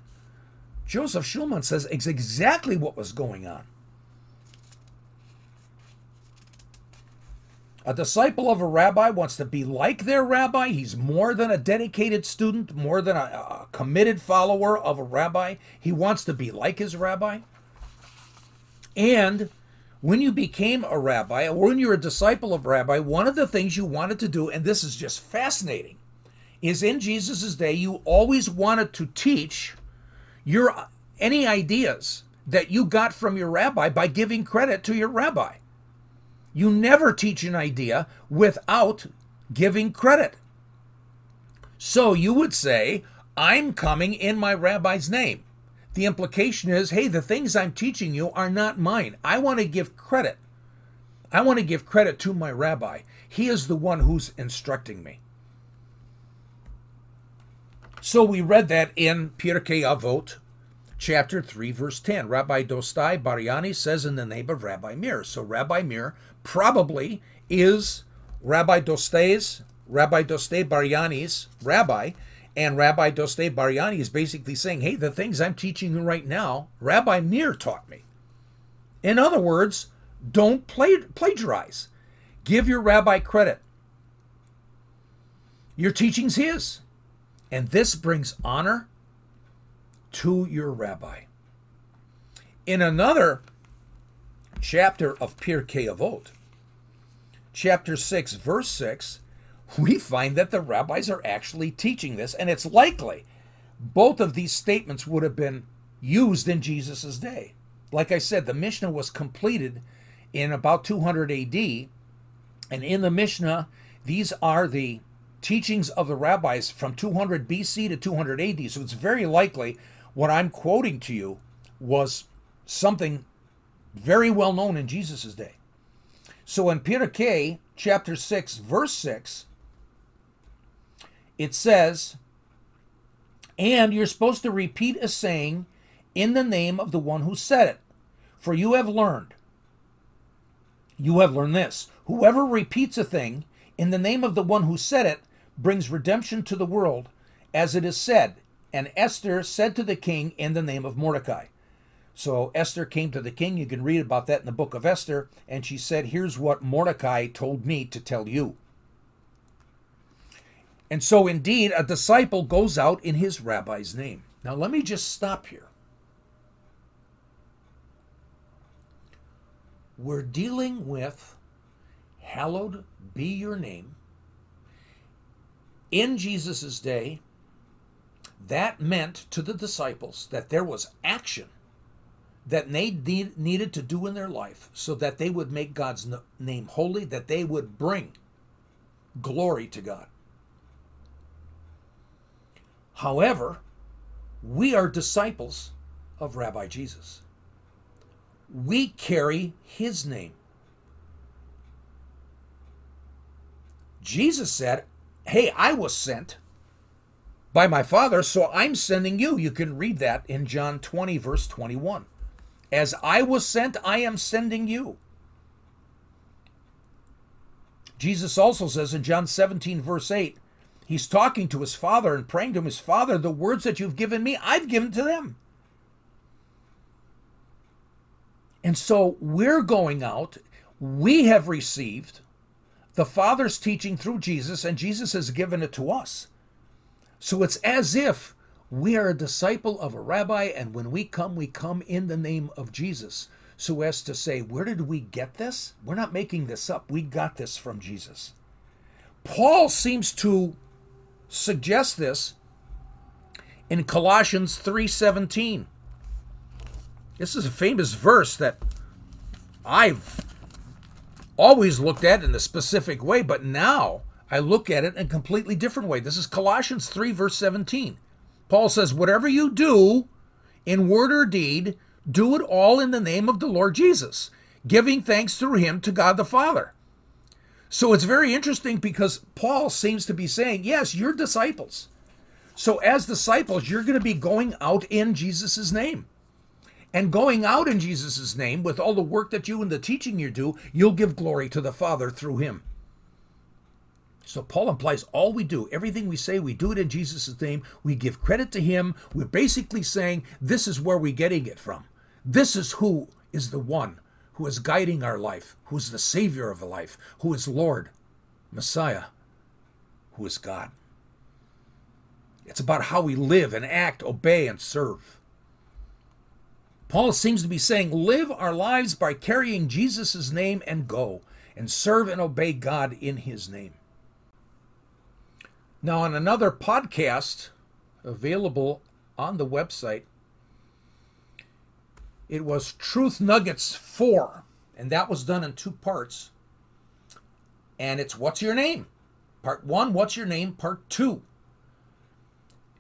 Joseph 0.87 1.25
Shulam 1.25 1.65
says 1.65 1.85
exactly 1.87 2.77
what 2.77 2.97
was 2.97 3.13
going 3.13 3.47
on. 3.47 3.65
A 7.85 7.95
disciple 7.95 8.51
of 8.51 8.61
a 8.61 8.67
rabbi 8.67 9.11
wants 9.11 9.37
to 9.37 9.45
be 9.45 9.65
like 9.65 10.05
their 10.05 10.25
rabbi. 10.25 10.69
He's 10.69 10.97
more 10.97 11.35
than 11.35 11.53
a 11.53 11.57
dedicated 11.57 12.27
student, 12.27 12.75
more 12.75 13.01
than 13.01 13.17
a, 13.17 13.21
a, 13.21 13.67
committed 13.71 14.21
follower 14.21 14.77
of 14.77 14.99
a 14.99 15.05
rabbi. 15.05 15.55
He 15.79 15.93
wants 15.93 16.25
to 16.25 16.35
be 16.35 16.51
like 16.51 16.81
his 16.81 16.97
rabbi. 16.97 17.41
And 18.97 19.51
when 20.01 20.21
you 20.21 20.33
became 20.33 20.85
a 20.85 20.99
rabbi, 20.99 21.47
or 21.47 21.69
when 21.69 21.79
you're 21.79 21.95
a 21.95 22.01
disciple 22.01 22.53
of 22.53 22.67
rabbi, 22.67 22.99
one 22.99 23.29
of 23.29 23.37
the 23.37 23.47
things 23.47 23.77
you 23.77 23.85
wanted 23.85 24.19
to 24.19 24.29
do, 24.29 24.49
and 24.49 24.65
this 24.65 24.83
is 24.83 24.97
just 24.97 25.21
fascinating, 25.21 25.97
is 26.61 26.83
in 26.83 26.99
Jesus' 26.99 27.55
day, 27.55 27.73
you 27.73 28.01
always 28.05 28.51
wanted 28.51 28.93
to 28.95 29.07
teach 29.07 29.75
your 30.47 30.87
any 31.19 31.47
ideas 31.47 32.23
that 32.47 32.71
you 32.71 32.87
got 32.87 33.13
from 33.13 33.37
your 33.37 33.51
rabbi 33.51 33.89
by 33.89 34.07
giving 34.07 34.45
credit 34.45 34.85
to 34.85 34.95
your 34.95 35.09
rabbi. 35.09 35.57
You 36.55 36.71
never 36.71 37.13
teach 37.13 37.43
an 37.43 37.57
idea 37.57 38.07
without 38.31 39.07
giving 39.53 39.93
credit. 39.93 40.37
So 41.77 42.15
you 42.15 42.33
would 42.33 42.55
say, 42.55 43.05
I'm 43.37 43.75
coming 43.75 44.15
in 44.15 44.39
my 44.39 44.55
rabbi's 44.55 45.11
name. 45.11 45.43
The 45.95 46.07
implication 46.07 46.71
is, 46.71 46.91
hey, 46.91 47.09
the 47.09 47.21
things 47.21 47.57
I'm 47.57 47.73
teaching 47.73 48.15
you 48.15 48.31
are 48.31 48.49
not 48.49 48.79
mine. 48.79 49.17
I 49.25 49.39
want 49.39 49.59
to 49.59 49.67
give 49.67 49.97
credit. 49.97 50.39
I 51.33 51.41
want 51.41 51.59
to 51.59 51.65
give 51.65 51.85
credit 51.85 52.19
to 52.21 52.33
my 52.33 52.53
rabbi. 52.53 53.01
He 53.29 53.49
is 53.49 53.67
the 53.67 53.77
one 53.77 54.01
who's 54.01 54.33
instructing 54.39 55.03
me. 55.03 55.19
So 58.07 58.23
we 58.23 58.41
read 58.41 58.69
that 58.69 58.93
in 58.95 59.31
Pirkei 59.31 59.83
Avot, 59.83 60.37
chapter 60.97 61.43
3, 61.43 61.73
verse 61.73 61.99
10. 61.99 62.29
Rabbi 62.29 62.63
Dostai 62.63 63.21
Bar 63.21 63.39
Yannai 63.39 63.75
says 63.75 64.07
in 64.07 64.15
the 64.15 64.25
name 64.25 64.49
of 64.49 64.63
Rabbi 64.63 64.95
Meir. 64.95 65.25
So 65.25 65.43
Rabbi 65.43 65.83
Meir 65.83 66.15
probably 66.45 67.21
is 67.51 68.05
Rabbi 68.41 68.79
Dostai's, 68.79 69.63
Rabbi 69.89 70.23
Dostai 70.23 70.69
Bar 70.69 70.85
Yannai's 70.85 71.49
rabbi. 71.65 72.11
And 72.57 72.77
Rabbi 72.77 73.11
Dostai 73.11 73.53
Bar 73.53 73.71
Yannai 73.71 73.99
is 73.99 74.09
basically 74.09 74.55
saying, 74.55 74.83
hey, 74.83 74.95
the 74.95 75.11
things 75.11 75.41
I'm 75.41 75.55
teaching 75.55 75.93
you 75.93 76.01
right 76.01 76.25
now, 76.25 76.69
Rabbi 76.81 77.19
Meir 77.19 77.55
taught 77.55 77.91
me. 77.91 78.05
In 79.03 79.19
other 79.19 79.41
words, 79.41 79.89
don't 80.31 80.65
plagiarize. 80.69 81.89
Give 82.45 82.69
your 82.69 82.83
rabbi 82.83 83.19
credit. 83.19 83.61
Your 85.75 85.91
teaching's 85.91 86.37
his. 86.37 86.83
And 87.57 87.69
this 87.69 87.95
brings 87.95 88.37
honor 88.45 88.87
to 90.13 90.47
your 90.51 90.71
rabbi. 90.71 91.21
In 92.67 92.83
another 92.83 93.41
chapter 94.61 95.17
of 95.23 95.39
Pirkei 95.39 95.87
Avot, 95.87 96.33
chapter 97.55 97.97
6, 97.97 98.35
verse 98.35 98.69
6, 98.69 99.21
we 99.79 99.99
find 99.99 100.37
that 100.37 100.51
the 100.51 100.61
rabbis 100.61 101.09
are 101.09 101.23
actually 101.25 101.71
teaching 101.71 102.17
this, 102.17 102.35
and 102.35 102.51
it's 102.51 102.67
likely 102.67 103.25
both 103.81 104.21
of 104.21 104.35
these 104.35 104.53
statements 104.53 105.07
would 105.07 105.23
have 105.23 105.35
been 105.35 105.63
used 106.03 106.51
in 106.51 106.61
Jesus' 106.61 107.17
day. 107.17 107.55
Like 107.91 108.13
I 108.13 108.19
said, 108.19 108.45
the 108.45 108.53
Mishnah 108.53 108.91
was 108.91 109.09
completed 109.09 109.81
in 110.35 110.53
about 110.53 110.85
200 110.85 111.33
AD, 111.33 111.55
and 112.71 112.85
in 112.85 113.01
the 113.01 113.11
Mishnah, 113.11 113.67
these 114.05 114.35
are 114.43 114.69
the 114.69 115.01
teachings 115.47 115.91
of 115.91 116.09
the 116.09 116.17
rabbis 116.17 116.73
from 116.73 116.93
200 116.93 117.47
BC 117.47 117.89
to 117.89 117.97
200 117.97 118.41
AD. 118.41 118.69
So 118.69 118.81
it's 118.81 118.95
very 118.95 119.27
likely 119.27 119.79
what 120.13 120.29
I'm 120.29 120.51
quoting 120.51 120.99
to 120.99 121.15
you 121.15 121.39
was 121.79 122.25
something 122.65 123.25
very 123.95 124.29
well 124.29 124.53
known 124.53 124.77
in 124.77 124.89
Jesus' 124.89 125.35
day. 125.35 125.53
So 126.45 126.69
in 126.69 126.81
Pirkei, 126.81 127.59
chapter 127.77 128.17
6, 128.17 128.57
verse 128.57 128.93
6, 128.95 129.47
it 131.39 131.55
says, 131.55 132.17
And 133.57 133.95
you're 133.95 134.07
supposed 134.07 134.43
to 134.43 134.51
repeat 134.51 134.97
a 135.01 135.07
saying 135.07 135.67
in 136.17 136.35
the 136.35 136.43
name 136.43 136.81
of 136.81 136.91
the 136.91 136.99
one 136.99 137.23
who 137.23 137.37
said 137.37 137.69
it. 137.69 137.79
For 138.41 138.53
you 138.53 138.75
have 138.75 138.89
learned, 138.89 139.33
you 140.99 141.21
have 141.21 141.37
learned 141.37 141.55
this. 141.55 141.89
Whoever 142.07 142.45
repeats 142.45 142.99
a 142.99 143.05
thing 143.05 143.45
in 143.79 143.91
the 143.91 143.99
name 143.99 144.25
of 144.25 144.35
the 144.35 144.43
one 144.43 144.65
who 144.65 144.77
said 144.77 145.07
it 145.07 145.21
brings 145.59 145.91
redemption 145.91 146.43
to 146.45 146.57
the 146.57 146.67
world, 146.67 147.09
as 147.53 147.75
it 147.75 147.85
is 147.85 147.97
said, 147.97 148.37
and 148.73 148.93
Esther 148.97 149.43
said 149.43 149.75
to 149.77 149.83
the 149.83 149.97
king 149.97 150.33
in 150.37 150.53
the 150.53 150.63
name 150.63 150.85
of 150.85 150.97
Mordecai. 150.97 151.47
So 152.15 152.51
Esther 152.55 152.87
came 152.87 153.11
to 153.11 153.21
the 153.21 153.31
king. 153.31 153.59
You 153.59 153.67
can 153.67 153.83
read 153.83 154.01
about 154.01 154.27
that 154.27 154.41
in 154.41 154.47
the 154.47 154.53
book 154.53 154.73
of 154.73 154.87
Esther. 154.87 155.29
And 155.47 155.67
she 155.67 155.77
said, 155.77 156.07
Here's 156.07 156.39
what 156.39 156.63
Mordecai 156.63 157.27
told 157.27 157.67
me 157.67 157.85
to 157.87 158.01
tell 158.01 158.27
you. 158.27 158.57
And 160.91 161.03
so, 161.03 161.27
indeed, 161.27 161.73
a 161.77 161.83
disciple 161.83 162.43
goes 162.43 162.79
out 162.79 163.05
in 163.05 163.17
his 163.17 163.41
rabbi's 163.41 163.95
name. 163.95 164.23
Now, 164.45 164.55
let 164.55 164.71
me 164.71 164.83
just 164.83 165.09
stop 165.13 165.47
here. 165.47 165.67
We're 169.99 170.23
dealing 170.23 170.87
with 170.87 171.35
hallowed 172.21 172.85
be 173.15 173.27
your 173.27 173.57
name. 173.57 173.96
In 175.91 176.19
Jesus' 176.19 176.81
day, 176.81 177.21
that 178.49 178.81
meant 178.81 179.27
to 179.31 179.43
the 179.43 179.55
disciples 179.55 180.29
that 180.31 180.49
there 180.49 180.65
was 180.65 180.91
action 181.05 181.49
that 182.47 182.71
they 182.71 182.93
need, 182.93 183.37
needed 183.37 183.73
to 183.73 183.83
do 183.83 184.07
in 184.07 184.15
their 184.15 184.29
life 184.29 184.71
so 184.73 184.95
that 184.95 185.19
they 185.19 185.31
would 185.31 185.51
make 185.51 185.75
God's 185.75 186.07
name 186.39 186.67
holy, 186.67 187.05
that 187.05 187.27
they 187.27 187.45
would 187.45 187.79
bring 187.79 188.13
glory 189.21 189.67
to 189.69 189.81
God. 189.81 190.07
However, 192.95 193.59
we 194.43 194.75
are 194.75 194.89
disciples 194.89 195.73
of 196.21 196.37
Rabbi 196.37 196.67
Jesus. 196.67 197.23
We 198.65 198.89
carry 198.89 199.53
his 199.65 200.07
name. 200.07 200.33
Jesus 204.03 204.53
said, 204.53 204.85
Hey, 205.27 205.51
I 205.57 205.73
was 205.73 205.95
sent 205.95 206.37
by 207.53 207.67
my 207.67 207.83
Father, 207.83 208.23
so 208.23 208.51
I'm 208.53 208.75
sending 208.75 209.19
you. 209.19 209.37
You 209.37 209.51
can 209.51 209.77
read 209.77 209.99
that 209.99 210.25
in 210.29 210.47
John 210.47 210.79
20, 210.79 211.19
verse 211.19 211.49
21. 211.49 212.07
As 212.71 212.95
I 213.03 213.23
was 213.23 213.45
sent, 213.45 213.77
I 213.85 213.99
am 213.99 214.17
sending 214.17 214.69
you. 214.69 214.99
Jesus 217.99 218.39
also 218.39 218.69
says 218.69 218.95
in 218.95 219.03
John 219.03 219.27
17, 219.27 219.81
verse 219.81 220.11
8, 220.11 220.37
he's 220.87 221.07
talking 221.07 221.49
to 221.49 221.61
his 221.61 221.75
Father 221.75 222.15
and 222.15 222.29
praying 222.29 222.55
to 222.55 222.63
his 222.63 222.79
Father, 222.79 223.19
the 223.19 223.31
words 223.31 223.65
that 223.65 223.81
you've 223.81 223.97
given 223.97 224.23
me, 224.23 224.39
I've 224.43 224.69
given 224.69 224.93
to 224.93 225.03
them. 225.03 225.37
And 228.63 228.77
so 228.77 229.17
we're 229.21 229.63
going 229.63 230.03
out. 230.03 230.37
We 230.79 231.25
have 231.25 231.49
received 231.49 232.21
the 232.97 233.05
Father's 233.05 233.59
teaching 233.59 233.97
through 233.97 234.19
Jesus, 234.19 234.65
and 234.65 234.77
Jesus 234.77 235.13
has 235.13 235.31
given 235.31 235.63
it 235.63 235.73
to 235.73 235.91
us. 235.91 236.27
So 237.19 237.43
it's 237.43 237.57
as 237.57 237.95
if 237.95 238.35
we 238.71 238.97
are 238.97 239.09
a 239.09 239.17
disciple 239.17 239.81
of 239.81 239.95
a 239.95 240.01
rabbi, 240.01 240.45
and 240.45 240.75
when 240.75 240.91
we 240.91 241.05
come, 241.05 241.37
we 241.37 241.47
come 241.47 241.83
in 241.87 242.09
the 242.09 242.17
name 242.17 242.51
of 242.57 242.73
Jesus. 242.73 243.29
So 243.57 243.83
as 243.83 244.03
to 244.03 244.15
say, 244.15 244.41
where 244.41 244.65
did 244.65 244.83
we 244.83 245.01
get 245.01 245.35
this? 245.35 245.75
We're 245.85 245.95
not 245.95 246.13
making 246.13 246.47
this 246.47 246.69
up. 246.69 246.91
We 246.91 247.03
got 247.03 247.37
this 247.37 247.57
from 247.57 247.81
Jesus. 247.81 248.33
Paul 249.25 249.69
seems 249.69 250.13
to 250.13 250.57
suggest 251.29 251.97
this 251.97 252.35
in 253.69 253.85
Colossians 253.85 254.57
3:17. 254.57 255.67
This 257.19 257.35
is 257.35 257.47
a 257.47 257.51
famous 257.51 257.95
verse 257.95 258.37
that 258.37 258.59
I've 259.65 260.21
always 261.37 261.81
looked 261.81 262.05
at 262.05 262.25
in 262.25 262.35
a 262.35 262.41
specific 262.41 263.03
way, 263.03 263.23
but 263.23 263.45
now 263.45 264.03
I 264.31 264.39
look 264.39 264.71
at 264.71 264.85
it 264.85 264.97
in 264.97 265.07
a 265.07 265.09
completely 265.09 265.55
different 265.55 265.89
way. 265.89 266.01
This 266.01 266.17
is 266.17 266.27
Colossians 266.27 266.89
3, 266.89 267.13
verse 267.13 267.37
17. 267.37 267.99
Paul 268.49 268.69
says, 268.69 268.95
Whatever 268.95 269.29
you 269.29 269.51
do, 269.51 270.09
in 270.65 270.89
word 270.89 271.13
or 271.13 271.27
deed, 271.27 271.77
do 272.11 272.35
it 272.37 272.43
all 272.43 272.81
in 272.81 272.91
the 272.91 273.01
name 273.01 273.29
of 273.29 273.41
the 273.41 273.47
Lord 273.47 273.75
Jesus, 273.75 274.31
giving 274.67 275.03
thanks 275.03 275.39
through 275.39 275.55
him 275.55 275.81
to 275.81 275.93
God 275.93 276.17
the 276.17 276.25
Father. 276.25 276.73
So 277.69 277.93
it's 277.93 278.05
very 278.05 278.35
interesting 278.35 278.77
because 278.77 279.25
Paul 279.35 279.71
seems 279.71 280.07
to 280.07 280.15
be 280.15 280.27
saying, 280.27 280.65
Yes, 280.65 280.95
you're 280.95 281.13
disciples. 281.13 281.89
So, 282.59 282.79
as 282.79 283.05
disciples, 283.05 283.69
you're 283.69 283.83
going 283.83 283.99
to 283.99 284.01
be 284.01 284.15
going 284.15 284.55
out 284.63 284.85
in 284.85 285.13
Jesus' 285.13 285.73
name. 285.73 286.07
And 286.93 287.13
going 287.13 287.45
out 287.45 287.69
in 287.69 287.79
Jesus' 287.79 288.37
name, 288.37 288.63
with 288.63 288.81
all 288.81 288.95
the 288.95 289.03
work 289.03 289.31
that 289.31 289.49
you 289.49 289.61
and 289.61 289.71
the 289.71 289.79
teaching 289.79 290.19
you 290.19 290.31
do, 290.31 290.57
you'll 290.73 290.93
give 290.93 291.17
glory 291.17 291.49
to 291.51 291.61
the 291.61 291.73
Father 291.73 292.11
through 292.11 292.39
him. 292.39 292.63
So 294.25 294.43
Paul 294.43 294.69
implies 294.69 295.05
all 295.13 295.33
we 295.33 295.45
do, 295.45 295.69
everything 295.71 296.09
we 296.09 296.17
say, 296.17 296.41
we 296.41 296.53
do 296.53 296.73
it 296.73 296.79
in 296.79 296.89
Jesus' 296.89 297.41
name. 297.41 297.63
We 297.85 297.95
give 297.95 298.23
credit 298.23 298.51
to 298.53 298.61
him. 298.61 298.95
We're 299.15 299.25
basically 299.25 299.85
saying 299.85 300.25
this 300.41 300.67
is 300.67 300.81
where 300.81 300.99
we're 300.99 301.13
getting 301.13 301.47
it 301.47 301.61
from. 301.61 301.85
This 302.25 302.57
is 302.57 302.73
who 302.73 303.09
is 303.33 303.51
the 303.51 303.61
one 303.61 304.01
who 304.33 304.47
is 304.47 304.59
guiding 304.59 305.03
our 305.03 305.19
life, 305.19 305.57
who 305.67 305.77
is 305.77 305.91
the 305.91 305.99
Savior 305.99 306.51
of 306.51 306.61
a 306.61 306.67
life, 306.67 306.99
who 307.21 307.33
is 307.33 307.47
Lord, 307.47 307.89
Messiah, 308.51 309.05
who 310.15 310.27
is 310.27 310.39
God. 310.39 310.71
It's 312.45 312.61
about 312.61 312.85
how 312.85 313.01
we 313.01 313.15
live 313.15 313.55
and 313.55 313.65
act, 313.65 314.03
obey, 314.03 314.47
and 314.47 314.61
serve. 314.61 315.16
Paul 316.89 317.13
seems 317.13 317.43
to 317.43 317.49
be 317.49 317.59
saying, 317.59 317.91
live 317.91 318.31
our 318.31 318.53
lives 318.53 318.95
by 318.95 319.13
carrying 319.15 319.69
Jesus' 319.69 320.31
name 320.31 320.63
and 320.67 320.87
go, 320.87 321.21
and 321.57 321.71
serve 321.71 322.09
and 322.09 322.21
obey 322.21 322.53
God 322.53 322.97
in 323.01 323.19
his 323.19 323.49
name. 323.49 323.75
Now, 325.83 326.01
on 326.01 326.15
another 326.15 326.51
podcast 326.51 327.51
available 328.05 328.83
on 329.19 329.37
the 329.37 329.47
website, 329.47 330.03
it 332.29 332.45
was 332.45 332.73
Truth 332.73 333.21
Nuggets 333.21 333.75
4, 333.75 334.45
and 334.77 334.91
that 334.91 335.09
was 335.09 335.25
done 335.25 335.45
in 335.45 335.53
two 335.53 335.73
parts. 335.73 336.31
And 337.79 338.01
it's 338.01 338.19
What's 338.19 338.43
Your 338.43 338.55
Name? 338.55 338.87
Part 339.43 339.65
one, 339.65 339.93
What's 339.93 340.17
Your 340.17 340.27
Name? 340.27 340.53
Part 340.53 340.89
two, 340.89 341.23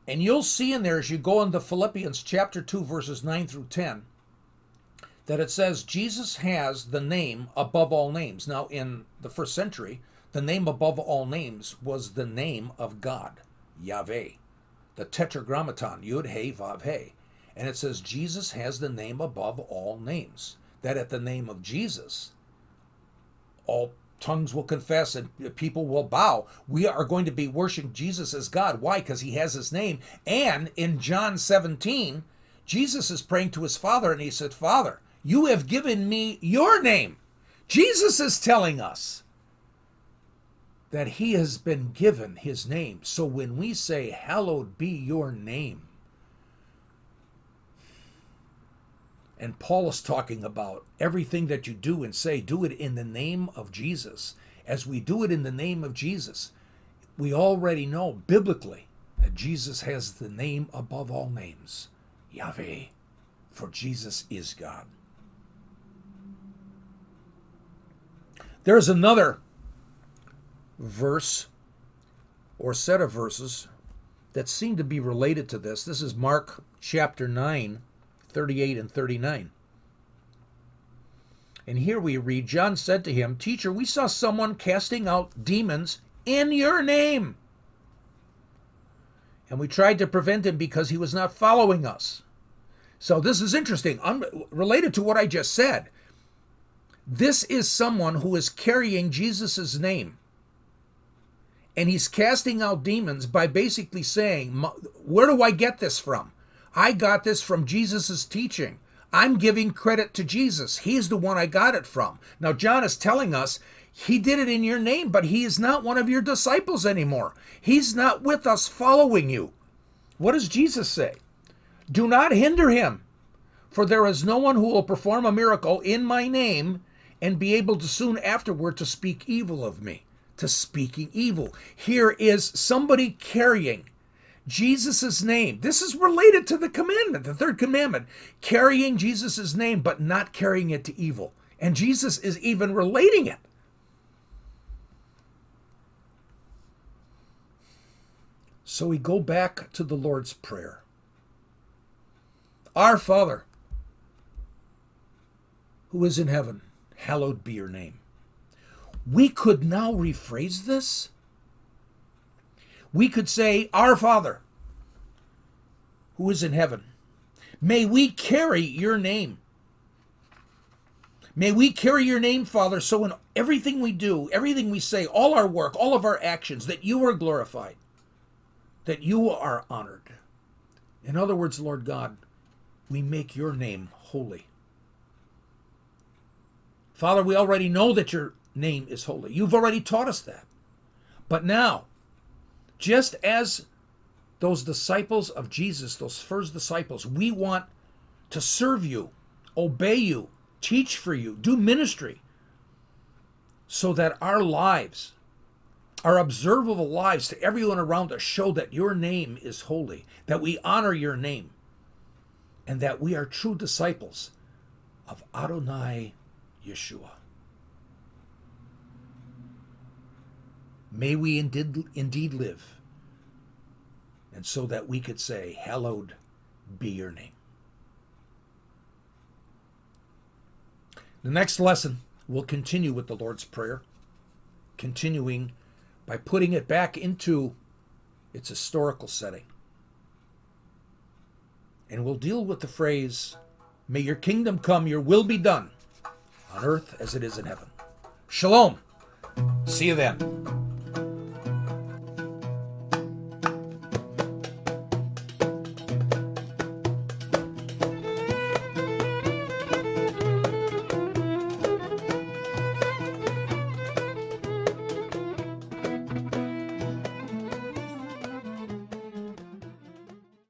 and 0.08 0.22
you'll 0.22 0.42
see 0.42 0.72
in 0.72 0.82
there 0.82 0.98
as 0.98 1.10
you 1.10 1.18
go 1.18 1.42
into 1.42 1.60
Philippians 1.60 2.22
chapter 2.22 2.62
2, 2.62 2.84
verses 2.84 3.24
9 3.24 3.46
through 3.46 3.66
10, 3.70 4.02
that 5.26 5.40
it 5.40 5.50
says 5.50 5.82
Jesus 5.82 6.36
has 6.36 6.86
the 6.86 7.00
name 7.00 7.48
above 7.56 7.92
all 7.92 8.12
names. 8.12 8.46
Now, 8.46 8.66
in 8.66 9.04
the 9.20 9.30
first 9.30 9.54
century, 9.54 10.00
the 10.32 10.42
name 10.42 10.68
above 10.68 10.98
all 10.98 11.26
names 11.26 11.76
was 11.82 12.12
the 12.12 12.26
name 12.26 12.70
of 12.78 13.00
God, 13.00 13.40
Yahweh, 13.82 14.30
the 14.94 15.04
tetragrammaton, 15.04 16.02
Yud 16.02 16.28
He 16.28 16.52
Vav 16.52 16.82
He. 16.82 17.14
And 17.56 17.68
it 17.68 17.76
says 17.76 18.00
Jesus 18.00 18.52
has 18.52 18.78
the 18.78 18.88
name 18.88 19.20
above 19.20 19.58
all 19.58 19.98
names. 19.98 20.56
That 20.82 20.98
at 20.98 21.08
the 21.08 21.18
name 21.18 21.48
of 21.48 21.62
Jesus, 21.62 22.32
all 23.66 23.92
tongues 24.20 24.54
will 24.54 24.62
confess 24.62 25.14
and 25.14 25.28
people 25.56 25.86
will 25.86 26.04
bow. 26.04 26.46
We 26.68 26.86
are 26.86 27.04
going 27.04 27.24
to 27.26 27.30
be 27.30 27.48
worshiping 27.48 27.92
Jesus 27.92 28.34
as 28.34 28.48
God. 28.48 28.80
Why? 28.80 28.98
Because 28.98 29.20
he 29.20 29.32
has 29.32 29.54
his 29.54 29.72
name. 29.72 30.00
And 30.26 30.70
in 30.76 30.98
John 30.98 31.38
17, 31.38 32.24
Jesus 32.64 33.10
is 33.10 33.22
praying 33.22 33.50
to 33.52 33.62
his 33.62 33.76
Father 33.76 34.12
and 34.12 34.20
he 34.20 34.30
said, 34.30 34.54
Father, 34.54 35.00
you 35.22 35.46
have 35.46 35.66
given 35.66 36.08
me 36.08 36.38
your 36.40 36.82
name. 36.82 37.16
Jesus 37.68 38.20
is 38.20 38.40
telling 38.40 38.80
us 38.80 39.22
that 40.90 41.08
he 41.08 41.32
has 41.32 41.58
been 41.58 41.90
given 41.92 42.36
his 42.36 42.68
name. 42.68 43.00
So 43.02 43.24
when 43.24 43.56
we 43.56 43.74
say, 43.74 44.10
Hallowed 44.10 44.78
be 44.78 44.88
your 44.88 45.32
name, 45.32 45.85
And 49.38 49.58
Paul 49.58 49.88
is 49.88 50.00
talking 50.00 50.44
about 50.44 50.84
everything 50.98 51.46
that 51.48 51.66
you 51.66 51.74
do 51.74 52.02
and 52.04 52.14
say, 52.14 52.40
do 52.40 52.64
it 52.64 52.72
in 52.72 52.94
the 52.94 53.04
name 53.04 53.50
of 53.54 53.70
Jesus. 53.70 54.34
As 54.66 54.86
we 54.86 54.98
do 54.98 55.22
it 55.22 55.30
in 55.30 55.42
the 55.42 55.52
name 55.52 55.84
of 55.84 55.94
Jesus, 55.94 56.52
we 57.18 57.32
already 57.32 57.86
know 57.86 58.20
biblically 58.26 58.86
that 59.20 59.34
Jesus 59.34 59.82
has 59.82 60.14
the 60.14 60.28
name 60.28 60.68
above 60.72 61.10
all 61.10 61.28
names 61.28 61.88
Yahweh, 62.32 62.84
for 63.50 63.68
Jesus 63.68 64.24
is 64.30 64.54
God. 64.54 64.86
There's 68.64 68.88
another 68.88 69.38
verse 70.78 71.46
or 72.58 72.74
set 72.74 73.00
of 73.00 73.12
verses 73.12 73.68
that 74.32 74.48
seem 74.48 74.76
to 74.76 74.84
be 74.84 75.00
related 75.00 75.48
to 75.48 75.58
this. 75.58 75.84
This 75.84 76.02
is 76.02 76.14
Mark 76.14 76.62
chapter 76.80 77.28
9 77.28 77.80
38 78.36 78.76
and 78.76 78.90
39. 78.92 79.50
And 81.66 81.78
here 81.78 81.98
we 81.98 82.18
read 82.18 82.46
John 82.46 82.76
said 82.76 83.02
to 83.04 83.12
him, 83.12 83.36
Teacher, 83.36 83.72
we 83.72 83.86
saw 83.86 84.06
someone 84.06 84.56
casting 84.56 85.08
out 85.08 85.42
demons 85.42 86.02
in 86.26 86.52
your 86.52 86.82
name. 86.82 87.36
And 89.48 89.58
we 89.58 89.66
tried 89.66 89.96
to 90.00 90.06
prevent 90.06 90.44
him 90.44 90.58
because 90.58 90.90
he 90.90 90.98
was 90.98 91.14
not 91.14 91.32
following 91.32 91.86
us. 91.86 92.20
So 92.98 93.20
this 93.20 93.40
is 93.40 93.54
interesting, 93.54 94.00
related 94.50 94.92
to 94.94 95.02
what 95.02 95.16
I 95.16 95.26
just 95.26 95.54
said. 95.54 95.88
This 97.06 97.42
is 97.44 97.70
someone 97.70 98.16
who 98.16 98.36
is 98.36 98.50
carrying 98.50 99.10
Jesus' 99.10 99.78
name. 99.78 100.18
And 101.74 101.88
he's 101.88 102.06
casting 102.06 102.60
out 102.60 102.82
demons 102.82 103.24
by 103.24 103.46
basically 103.46 104.02
saying, 104.02 104.52
Where 105.06 105.26
do 105.26 105.40
I 105.40 105.52
get 105.52 105.78
this 105.78 105.98
from? 105.98 106.32
I 106.76 106.92
got 106.92 107.24
this 107.24 107.40
from 107.40 107.64
Jesus' 107.64 108.26
teaching. 108.26 108.78
I'm 109.10 109.38
giving 109.38 109.70
credit 109.70 110.12
to 110.14 110.24
Jesus. 110.24 110.78
He's 110.78 111.08
the 111.08 111.16
one 111.16 111.38
I 111.38 111.46
got 111.46 111.74
it 111.74 111.86
from. 111.86 112.18
Now, 112.38 112.52
John 112.52 112.84
is 112.84 112.98
telling 112.98 113.34
us 113.34 113.58
he 113.90 114.18
did 114.18 114.38
it 114.38 114.50
in 114.50 114.62
your 114.62 114.78
name, 114.78 115.08
but 115.08 115.24
he 115.24 115.44
is 115.44 115.58
not 115.58 115.82
one 115.82 115.96
of 115.96 116.10
your 116.10 116.20
disciples 116.20 116.84
anymore. 116.84 117.32
He's 117.58 117.94
not 117.94 118.22
with 118.22 118.46
us 118.46 118.68
following 118.68 119.30
you. 119.30 119.52
What 120.18 120.32
does 120.32 120.48
Jesus 120.48 120.86
say? 120.86 121.14
Do 121.90 122.06
not 122.06 122.32
hinder 122.32 122.68
him, 122.68 123.02
for 123.70 123.86
there 123.86 124.04
is 124.04 124.22
no 124.22 124.36
one 124.36 124.56
who 124.56 124.70
will 124.70 124.82
perform 124.82 125.24
a 125.24 125.32
miracle 125.32 125.80
in 125.80 126.04
my 126.04 126.28
name 126.28 126.82
and 127.22 127.38
be 127.38 127.54
able 127.54 127.76
to 127.76 127.88
soon 127.88 128.18
afterward 128.18 128.76
to 128.76 128.84
speak 128.84 129.24
evil 129.26 129.64
of 129.64 129.82
me. 129.82 130.02
To 130.38 130.48
speaking 130.48 131.08
evil. 131.14 131.54
Here 131.74 132.10
is 132.18 132.52
somebody 132.54 133.12
carrying 133.12 133.88
Jesus' 134.46 135.22
name. 135.22 135.60
This 135.60 135.82
is 135.82 135.96
related 135.96 136.46
to 136.48 136.56
the 136.56 136.68
commandment, 136.68 137.24
the 137.24 137.34
third 137.34 137.58
commandment, 137.58 138.06
carrying 138.40 138.96
Jesus' 138.96 139.54
name, 139.54 139.80
but 139.80 140.00
not 140.00 140.32
carrying 140.32 140.70
it 140.70 140.84
to 140.84 140.98
evil. 140.98 141.32
And 141.58 141.74
Jesus 141.74 142.18
is 142.18 142.38
even 142.40 142.74
relating 142.74 143.26
it. 143.26 143.38
So 148.64 148.86
we 148.88 148.98
go 148.98 149.20
back 149.20 149.72
to 149.72 149.84
the 149.84 149.94
Lord's 149.94 150.32
Prayer 150.32 150.82
Our 152.74 152.98
Father, 152.98 153.44
who 155.90 156.04
is 156.04 156.18
in 156.18 156.28
heaven, 156.28 156.62
hallowed 156.96 157.42
be 157.42 157.54
your 157.54 157.68
name. 157.68 158.00
We 159.10 159.28
could 159.28 159.64
now 159.64 159.92
rephrase 159.92 160.66
this 160.66 161.10
we 162.96 163.10
could 163.10 163.28
say, 163.28 163.68
Our 163.74 163.94
Father, 163.94 164.40
who 166.16 166.30
is 166.30 166.42
in 166.42 166.54
heaven, 166.54 166.84
may 167.60 167.84
we 167.84 168.08
carry 168.08 168.62
your 168.62 168.96
name. 168.96 169.38
May 171.34 171.52
we 171.52 171.72
carry 171.72 172.04
your 172.04 172.18
name, 172.18 172.46
Father, 172.46 172.80
so 172.80 173.04
in 173.04 173.12
everything 173.36 173.80
we 173.80 173.92
do, 173.92 174.30
everything 174.30 174.70
we 174.70 174.80
say, 174.80 175.04
all 175.04 175.34
our 175.34 175.46
work, 175.46 175.76
all 175.76 175.92
of 175.92 176.06
our 176.06 176.18
actions, 176.22 176.66
that 176.66 176.84
you 176.84 177.04
are 177.04 177.12
glorified, 177.12 177.76
that 178.86 179.02
you 179.02 179.28
are 179.28 179.66
honored. 179.68 180.14
In 181.04 181.18
other 181.18 181.36
words, 181.36 181.60
Lord 181.60 181.84
God, 181.84 182.16
we 182.88 183.02
make 183.02 183.36
your 183.36 183.52
name 183.52 183.90
holy. 183.92 184.46
Father, 186.94 187.22
we 187.22 187.36
already 187.36 187.68
know 187.68 187.92
that 187.92 188.14
your 188.14 188.32
name 188.54 188.86
is 188.88 189.04
holy. 189.04 189.34
You've 189.34 189.52
already 189.52 189.82
taught 189.82 190.08
us 190.08 190.20
that. 190.22 190.46
But 191.28 191.44
now, 191.44 191.84
just 192.78 193.14
as 193.22 193.66
those 194.40 194.62
disciples 194.62 195.30
of 195.30 195.48
Jesus, 195.48 195.96
those 195.96 196.20
first 196.20 196.52
disciples, 196.52 197.06
we 197.06 197.30
want 197.30 197.64
to 198.30 198.40
serve 198.40 198.84
you, 198.84 199.10
obey 199.56 199.94
you, 199.94 200.28
teach 200.60 200.96
for 200.96 201.14
you, 201.14 201.36
do 201.40 201.56
ministry, 201.56 202.20
so 203.66 203.92
that 203.92 204.16
our 204.20 204.42
lives, 204.42 205.12
our 206.04 206.18
observable 206.18 206.88
lives 206.88 207.28
to 207.28 207.42
everyone 207.42 207.78
around 207.78 208.12
us 208.12 208.22
show 208.22 208.52
that 208.52 208.72
your 208.72 208.94
name 208.94 209.38
is 209.42 209.62
holy, 209.62 210.04
that 210.26 210.40
we 210.40 210.58
honor 210.64 210.92
your 210.92 211.16
name, 211.16 211.50
and 212.66 212.80
that 212.80 213.00
we 213.00 213.14
are 213.14 213.24
true 213.24 213.54
disciples 213.54 214.30
of 215.08 215.22
Adonai 215.34 216.14
Yeshua. 216.66 217.10
May 220.96 221.14
we 221.14 221.38
indeed, 221.38 221.84
indeed 221.94 222.32
live 222.32 222.76
and 224.36 224.44
so 224.44 224.66
that 224.66 224.86
we 224.86 225.00
could 225.00 225.18
say, 225.18 225.58
Hallowed 225.58 226.14
be 226.78 226.90
your 226.90 227.10
name. 227.10 227.32
The 231.24 231.30
next 231.30 231.58
lesson 231.58 232.00
will 232.28 232.42
continue 232.42 232.92
with 232.92 233.06
the 233.06 233.16
Lord's 233.16 233.44
Prayer, 233.44 233.80
continuing 234.76 235.52
by 236.04 236.18
putting 236.18 236.52
it 236.52 236.68
back 236.68 236.98
into 236.98 237.54
its 238.34 238.50
historical 238.50 239.08
setting. 239.08 239.44
And 241.88 242.04
we'll 242.04 242.14
deal 242.14 242.44
with 242.44 242.60
the 242.60 242.68
phrase, 242.68 243.36
May 243.88 244.00
your 244.00 244.16
kingdom 244.16 244.58
come, 244.58 244.86
your 244.86 245.00
will 245.00 245.24
be 245.24 245.38
done, 245.38 245.70
on 246.52 246.62
earth 246.62 246.94
as 247.00 247.14
it 247.14 247.24
is 247.24 247.38
in 247.38 247.46
heaven. 247.46 247.68
Shalom. 248.28 248.78
See 249.64 249.86
you 249.86 249.94
then. 249.94 250.65